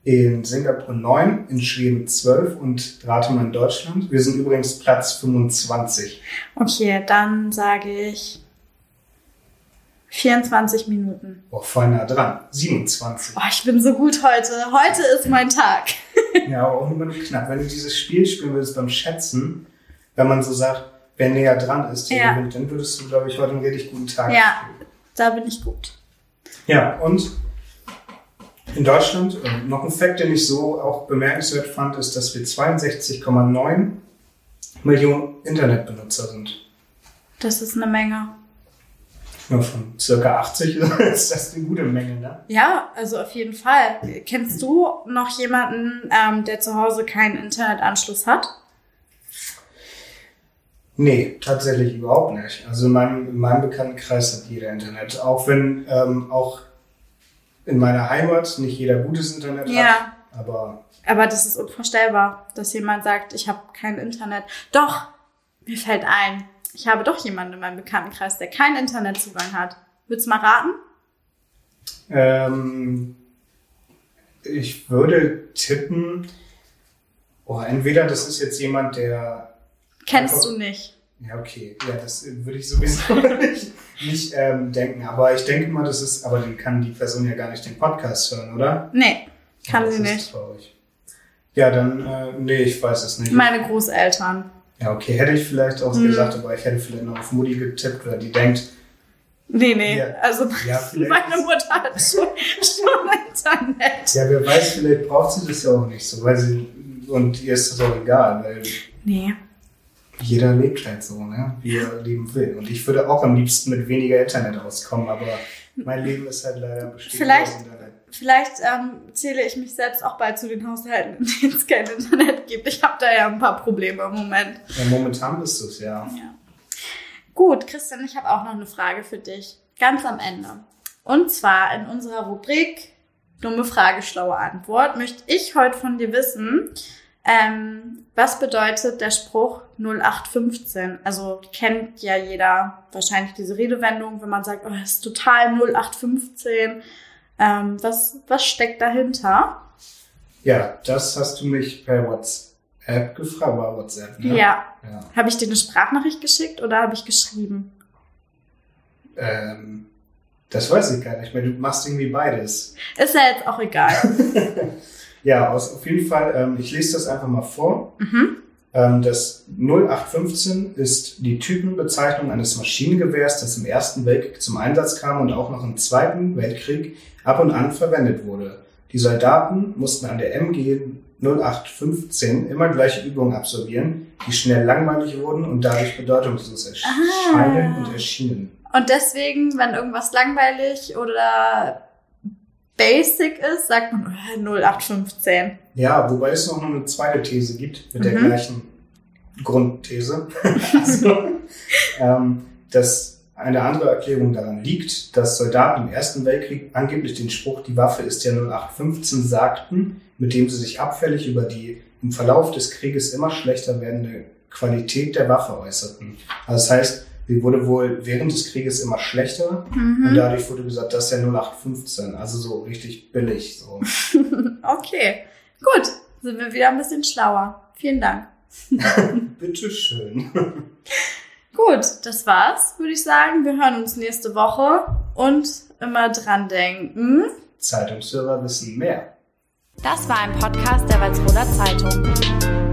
In 0.04 0.44
Singapur 0.44 0.94
9, 0.94 1.46
in 1.48 1.60
Schweden 1.60 2.06
12 2.06 2.56
und 2.60 2.98
rate 3.04 3.32
mal 3.32 3.46
in 3.46 3.52
Deutschland. 3.52 4.10
Wir 4.10 4.20
sind 4.22 4.36
übrigens 4.36 4.78
Platz 4.78 5.14
25. 5.14 6.20
Okay, 6.56 7.02
dann 7.06 7.50
sage 7.52 7.90
ich 7.90 8.40
24 10.10 10.86
Minuten. 10.88 11.42
Oh, 11.50 11.60
voll 11.60 11.88
nah 11.88 12.04
dran. 12.04 12.40
27. 12.50 13.34
Oh, 13.36 13.40
ich 13.50 13.64
bin 13.64 13.80
so 13.82 13.94
gut 13.94 14.22
heute. 14.22 14.52
Heute 14.72 15.02
ist 15.18 15.28
mein 15.28 15.48
Tag. 15.48 15.88
Ja, 16.48 16.66
aber 16.66 16.80
auch 16.82 16.90
immer 16.90 17.04
nur 17.04 17.14
knapp. 17.14 17.48
Wenn 17.48 17.58
du 17.60 17.64
dieses 17.64 17.96
Spiel 17.96 18.26
spielen 18.26 18.54
würdest 18.54 18.74
beim 18.74 18.88
Schätzen, 18.88 19.66
wenn 20.16 20.26
man 20.26 20.42
so 20.42 20.52
sagt, 20.52 20.82
wer 21.16 21.28
näher 21.30 21.56
dran 21.56 21.92
ist, 21.92 22.10
Ja. 22.10 22.32
gewinnt, 22.34 22.56
dann 22.56 22.68
würdest 22.68 23.00
du, 23.00 23.08
glaube 23.08 23.30
ich, 23.30 23.38
heute 23.38 23.52
einen 23.52 23.60
richtig 23.64 23.92
guten 23.92 24.08
Tag 24.08 24.32
Ja, 24.32 24.62
spielen. 24.74 24.88
da 25.14 25.30
bin 25.30 25.46
ich 25.46 25.62
gut. 25.62 25.92
Ja, 26.66 26.98
und 26.98 27.30
in 28.76 28.84
Deutschland, 28.84 29.38
äh, 29.44 29.66
noch 29.66 29.84
ein 29.84 29.90
Fakt, 29.90 30.20
den 30.20 30.32
ich 30.32 30.46
so 30.46 30.80
auch 30.80 31.06
bemerkenswert 31.06 31.68
fand, 31.68 31.96
ist, 31.96 32.16
dass 32.16 32.34
wir 32.34 32.44
62,9 32.44 33.90
Millionen 34.82 35.42
Internetbenutzer 35.44 36.26
sind. 36.28 36.50
Das 37.40 37.62
ist 37.62 37.76
eine 37.76 37.86
Menge. 37.86 38.28
Ja, 39.50 39.60
von 39.60 39.94
circa 39.98 40.40
80 40.40 40.76
ist 41.12 41.30
das 41.30 41.54
eine 41.54 41.64
gute 41.64 41.82
Menge, 41.82 42.18
ne? 42.18 42.40
Ja, 42.48 42.88
also 42.96 43.18
auf 43.18 43.32
jeden 43.32 43.52
Fall. 43.52 44.00
Kennst 44.24 44.62
du 44.62 44.88
noch 45.06 45.38
jemanden, 45.38 46.10
ähm, 46.10 46.44
der 46.44 46.60
zu 46.60 46.74
Hause 46.74 47.04
keinen 47.04 47.36
Internetanschluss 47.36 48.26
hat? 48.26 48.48
Nee, 50.96 51.38
tatsächlich 51.42 51.96
überhaupt 51.96 52.34
nicht. 52.34 52.66
Also 52.68 52.86
in 52.86 52.92
meinem, 52.92 53.28
in 53.28 53.38
meinem 53.38 53.68
Bekanntenkreis 53.68 54.34
hat 54.34 54.50
jeder 54.50 54.70
Internet. 54.70 55.20
Auch 55.20 55.48
wenn 55.48 55.86
ähm, 55.88 56.30
auch 56.30 56.60
in 57.66 57.78
meiner 57.78 58.08
Heimat 58.10 58.58
nicht 58.58 58.78
jeder 58.78 58.96
gutes 59.02 59.34
Internet 59.34 59.68
Ja. 59.68 59.84
hat. 59.84 60.12
Aber 60.38 60.84
Aber 61.06 61.26
das 61.26 61.46
ist 61.46 61.56
unvorstellbar, 61.56 62.46
dass 62.54 62.72
jemand 62.72 63.04
sagt, 63.04 63.32
ich 63.34 63.48
habe 63.48 63.60
kein 63.78 63.98
Internet. 63.98 64.44
Doch, 64.72 65.08
mir 65.66 65.76
fällt 65.76 66.04
ein, 66.04 66.48
ich 66.72 66.88
habe 66.88 67.04
doch 67.04 67.24
jemanden 67.24 67.54
in 67.54 67.60
meinem 67.60 67.76
Bekanntenkreis, 67.76 68.38
der 68.38 68.48
keinen 68.48 68.76
Internetzugang 68.76 69.52
hat. 69.52 69.76
Willst 70.08 70.26
du 70.26 70.30
mal 70.30 70.38
raten? 70.40 70.70
ähm, 72.10 73.16
ich 74.42 74.90
würde 74.90 75.48
tippen, 75.54 76.26
oh, 77.46 77.60
entweder 77.60 78.06
das 78.06 78.28
ist 78.28 78.40
jetzt 78.40 78.60
jemand, 78.60 78.96
der 78.96 79.54
Kennst 80.06 80.34
Einfach- 80.34 80.48
du 80.50 80.58
nicht. 80.58 80.98
Ja, 81.26 81.38
okay. 81.38 81.76
Ja, 81.88 81.94
das 81.94 82.26
äh, 82.26 82.44
würde 82.44 82.58
ich 82.58 82.68
sowieso 82.68 83.14
nicht, 83.40 83.72
nicht 84.04 84.34
ähm, 84.36 84.72
denken. 84.72 85.04
Aber 85.06 85.34
ich 85.34 85.44
denke 85.44 85.68
mal, 85.70 85.84
das 85.84 86.02
ist, 86.02 86.24
aber 86.24 86.40
dann 86.40 86.56
kann 86.56 86.82
die 86.82 86.90
Person 86.90 87.26
ja 87.28 87.34
gar 87.34 87.50
nicht 87.50 87.64
den 87.64 87.78
Podcast 87.78 88.34
hören, 88.34 88.54
oder? 88.54 88.90
Nee, 88.92 89.28
kann 89.70 89.84
Ja, 89.84 89.90
sie 89.90 89.98
das 90.02 90.06
ist 90.10 90.14
nicht. 90.16 90.32
Traurig. 90.32 90.74
Ja, 91.54 91.70
dann, 91.70 92.04
äh, 92.06 92.32
nee, 92.38 92.62
ich 92.64 92.82
weiß 92.82 93.04
es 93.04 93.18
nicht. 93.20 93.32
Meine 93.32 93.62
Großeltern. 93.64 94.50
Ja, 94.80 94.92
okay, 94.92 95.12
hätte 95.12 95.32
ich 95.32 95.46
vielleicht 95.46 95.82
auch 95.82 95.94
Mhm. 95.94 96.08
gesagt, 96.08 96.34
aber 96.34 96.54
ich 96.54 96.64
hätte 96.64 96.78
vielleicht 96.80 97.04
noch 97.04 97.18
auf 97.18 97.32
Mutti 97.32 97.54
getippt, 97.54 98.06
weil 98.06 98.18
die 98.18 98.32
denkt, 98.32 98.62
Nee, 99.46 99.74
nee. 99.74 99.98
Ja. 99.98 100.06
Also 100.22 100.46
ja, 100.66 100.80
meine 100.94 101.42
Mutter 101.42 101.68
hat 101.68 101.92
schon, 102.00 102.26
schon 102.60 103.10
Internet. 103.28 104.12
ja, 104.14 104.28
wer 104.30 104.44
weiß, 104.44 104.72
vielleicht 104.72 105.06
braucht 105.06 105.38
sie 105.38 105.46
das 105.46 105.62
ja 105.62 105.70
auch 105.72 105.86
nicht 105.86 106.04
so, 106.04 106.24
weil 106.24 106.36
sie, 106.36 106.66
und 107.08 107.40
ihr 107.42 107.52
ist 107.54 107.72
das 107.72 107.80
auch 107.86 107.94
egal, 108.02 108.42
weil 108.42 108.62
Nee. 109.04 109.34
Jeder 110.22 110.54
lebt 110.54 110.86
halt 110.86 111.02
so, 111.02 111.22
ne, 111.24 111.56
wie 111.60 111.78
er 111.78 112.02
leben 112.02 112.32
will. 112.34 112.56
Und 112.56 112.70
ich 112.70 112.86
würde 112.86 113.08
auch 113.08 113.22
am 113.22 113.34
liebsten 113.34 113.70
mit 113.70 113.88
weniger 113.88 114.22
Internet 114.22 114.60
auskommen, 114.60 115.08
aber 115.08 115.26
mein 115.76 116.04
Leben 116.04 116.26
ist 116.26 116.44
halt 116.44 116.58
leider 116.58 116.86
bestimmt 116.86 117.22
Vielleicht-. 117.22 117.64
Vielleicht 118.10 118.60
ähm, 118.60 119.12
zähle 119.12 119.44
ich 119.44 119.56
mich 119.56 119.74
selbst 119.74 120.04
auch 120.04 120.16
bald 120.16 120.38
zu 120.38 120.46
den 120.46 120.64
Haushalten, 120.68 121.16
in 121.24 121.26
denen 121.40 121.56
es 121.56 121.66
kein 121.66 121.84
Internet 121.84 122.46
gibt. 122.46 122.68
Ich 122.68 122.80
habe 122.80 122.94
da 123.00 123.12
ja 123.12 123.26
ein 123.26 123.40
paar 123.40 123.60
Probleme 123.60 124.04
im 124.04 124.12
Moment. 124.12 124.60
Ja, 124.68 124.84
momentan 124.84 125.40
bist 125.40 125.60
du 125.60 125.66
es, 125.66 125.80
ja. 125.80 126.06
Ja. 126.06 126.34
Gut, 127.34 127.66
Christian, 127.66 128.04
ich 128.04 128.14
habe 128.14 128.30
auch 128.30 128.44
noch 128.44 128.52
eine 128.52 128.66
Frage 128.66 129.02
für 129.02 129.18
dich. 129.18 129.58
Ganz 129.80 130.04
am 130.04 130.20
Ende. 130.20 130.48
Und 131.02 131.32
zwar 131.32 131.74
in 131.74 131.86
unserer 131.86 132.26
Rubrik 132.26 132.94
Dumme 133.40 133.64
Frage, 133.64 134.02
schlaue 134.02 134.36
Antwort 134.36 134.96
möchte 134.96 135.22
ich 135.26 135.54
heute 135.54 135.76
von 135.76 135.98
dir 135.98 136.12
wissen, 136.12 136.70
ähm, 137.24 138.03
was 138.16 138.38
bedeutet 138.38 139.00
der 139.00 139.10
Spruch 139.10 139.62
0815? 139.78 141.00
Also 141.02 141.40
kennt 141.52 142.00
ja 142.02 142.16
jeder 142.16 142.84
wahrscheinlich 142.92 143.34
diese 143.34 143.56
Redewendung, 143.56 144.22
wenn 144.22 144.28
man 144.28 144.44
sagt, 144.44 144.64
oh, 144.64 144.70
das 144.70 144.92
ist 144.92 145.00
total 145.00 145.54
0815. 145.54 146.82
Ähm, 147.38 147.82
was, 147.82 148.18
was 148.28 148.44
steckt 148.44 148.80
dahinter? 148.80 149.60
Ja, 150.44 150.78
das 150.84 151.16
hast 151.16 151.40
du 151.40 151.46
mich 151.46 151.84
per 151.84 152.06
WhatsApp 152.06 153.16
gefragt, 153.16 153.56
war 153.56 153.76
WhatsApp, 153.76 154.20
ne? 154.20 154.36
Ja. 154.36 154.64
ja. 154.84 155.00
Habe 155.16 155.28
ich 155.28 155.36
dir 155.36 155.46
eine 155.46 155.56
Sprachnachricht 155.56 156.20
geschickt 156.20 156.62
oder 156.62 156.82
habe 156.82 156.94
ich 156.94 157.04
geschrieben? 157.04 157.72
Ähm, 159.16 159.86
das 160.50 160.70
weiß 160.70 160.92
ich 160.92 161.04
gar 161.04 161.16
nicht 161.16 161.34
mehr. 161.34 161.42
Du 161.42 161.50
machst 161.50 161.86
irgendwie 161.86 162.10
beides. 162.10 162.76
Ist 162.96 163.14
ja 163.14 163.22
jetzt 163.34 163.46
auch 163.48 163.58
egal. 163.58 163.92
Ja, 165.24 165.50
aus, 165.52 165.74
auf 165.74 165.84
jeden 165.86 166.06
Fall, 166.06 166.34
ähm, 166.36 166.56
ich 166.58 166.70
lese 166.72 166.92
das 166.94 167.06
einfach 167.08 167.26
mal 167.28 167.42
vor. 167.42 167.94
Mhm. 167.98 168.36
Ähm, 168.74 169.02
das 169.02 169.46
0815 169.58 170.74
ist 170.76 171.24
die 171.24 171.38
Typenbezeichnung 171.38 172.30
eines 172.30 172.56
Maschinengewehrs, 172.56 173.40
das 173.40 173.56
im 173.56 173.64
Ersten 173.66 174.04
Weltkrieg 174.04 174.40
zum 174.42 174.56
Einsatz 174.56 175.00
kam 175.00 175.20
und 175.20 175.32
auch 175.32 175.50
noch 175.50 175.62
im 175.64 175.76
Zweiten 175.76 176.36
Weltkrieg 176.36 176.96
ab 177.24 177.40
und 177.40 177.50
an 177.50 177.72
verwendet 177.72 178.26
wurde. 178.26 178.58
Die 178.92 178.98
Soldaten 178.98 179.74
mussten 179.76 180.06
an 180.06 180.18
der 180.18 180.34
MG 180.36 180.80
0815 181.22 182.48
immer 182.48 182.68
gleiche 182.68 183.06
Übungen 183.06 183.34
absolvieren, 183.34 184.08
die 184.26 184.32
schnell 184.32 184.64
langweilig 184.64 185.18
wurden 185.20 185.44
und 185.44 185.62
dadurch 185.62 185.96
bedeutungslos 185.96 186.66
erscheinen 186.68 187.74
Ah. 187.74 187.78
und 187.86 187.92
erschienen. 187.92 188.50
Und 188.72 188.88
deswegen, 188.88 189.56
wenn 189.56 189.74
irgendwas 189.74 190.12
langweilig 190.12 190.96
oder 190.96 191.82
basic 192.76 193.38
ist, 193.38 193.68
sagt 193.68 193.92
man 193.92 194.16
äh, 194.36 194.38
0815. 194.40 195.58
Ja, 195.74 196.10
wobei 196.10 196.30
es 196.30 196.46
noch 196.46 196.62
eine 196.62 196.84
zweite 196.84 197.22
These 197.22 197.56
gibt 197.56 197.92
mit 197.94 198.04
der 198.04 198.12
Mhm. 198.12 198.26
gleichen 198.26 198.62
Grundthese. 199.42 200.28
also, 200.74 201.16
ähm, 201.98 202.44
dass 202.70 203.20
eine 203.36 203.60
andere 203.62 203.90
Erklärung 203.90 204.32
daran 204.32 204.62
liegt, 204.62 205.16
dass 205.16 205.38
Soldaten 205.38 205.88
im 205.88 205.92
Ersten 205.92 206.24
Weltkrieg 206.24 206.70
angeblich 206.72 207.14
den 207.14 207.30
Spruch, 207.30 207.62
die 207.64 207.76
Waffe 207.76 208.02
ist 208.02 208.22
ja 208.24 208.32
0815 208.32 209.26
sagten, 209.26 210.00
mit 210.18 210.32
dem 210.34 210.48
sie 210.48 210.56
sich 210.56 210.80
abfällig 210.80 211.26
über 211.26 211.42
die 211.42 211.82
im 212.02 212.12
Verlauf 212.12 212.52
des 212.52 212.70
Krieges 212.70 213.12
immer 213.12 213.30
schlechter 213.30 213.80
werdende 213.80 214.24
Qualität 214.50 215.16
der 215.16 215.28
Waffe 215.28 215.58
äußerten. 215.58 216.16
Also 216.46 216.62
das 216.64 216.70
heißt, 216.70 217.06
sie 217.26 217.42
wurde 217.42 217.66
wohl 217.66 218.00
während 218.04 218.32
des 218.32 218.52
Krieges 218.52 218.80
immer 218.80 218.98
schlechter 218.98 219.66
und 219.66 219.76
Mhm. 219.76 220.14
dadurch 220.14 220.48
wurde 220.50 220.64
gesagt, 220.64 220.92
das 220.92 221.06
ist 221.06 221.10
ja 221.12 221.18
0815, 221.18 222.14
also 222.14 222.38
so 222.38 222.62
richtig 222.62 223.12
billig. 223.12 223.58
So. 223.60 223.80
Okay, 224.62 225.24
gut. 225.62 225.86
Sind 226.22 226.38
wir 226.38 226.52
wieder 226.52 226.70
ein 226.70 226.78
bisschen 226.78 227.04
schlauer. 227.04 227.60
Vielen 227.74 228.00
Dank. 228.00 228.28
Bitteschön. 229.38 230.30
Gut, 231.54 231.84
das 232.04 232.26
war's, 232.26 232.74
würde 232.78 232.92
ich 232.92 233.02
sagen. 233.04 233.44
Wir 233.44 233.52
hören 233.56 233.80
uns 233.82 233.96
nächste 233.96 234.34
Woche 234.34 234.86
und 235.14 235.46
immer 235.80 236.08
dran 236.10 236.48
denken. 236.48 237.24
Zeitungshörer 237.58 238.42
wissen 238.42 238.76
mehr. 238.78 239.16
Das 239.82 240.08
war 240.08 240.18
ein 240.20 240.32
Podcast 240.38 240.88
der 240.88 241.00
Walsroder 241.00 241.46
Zeitung. 241.52 242.63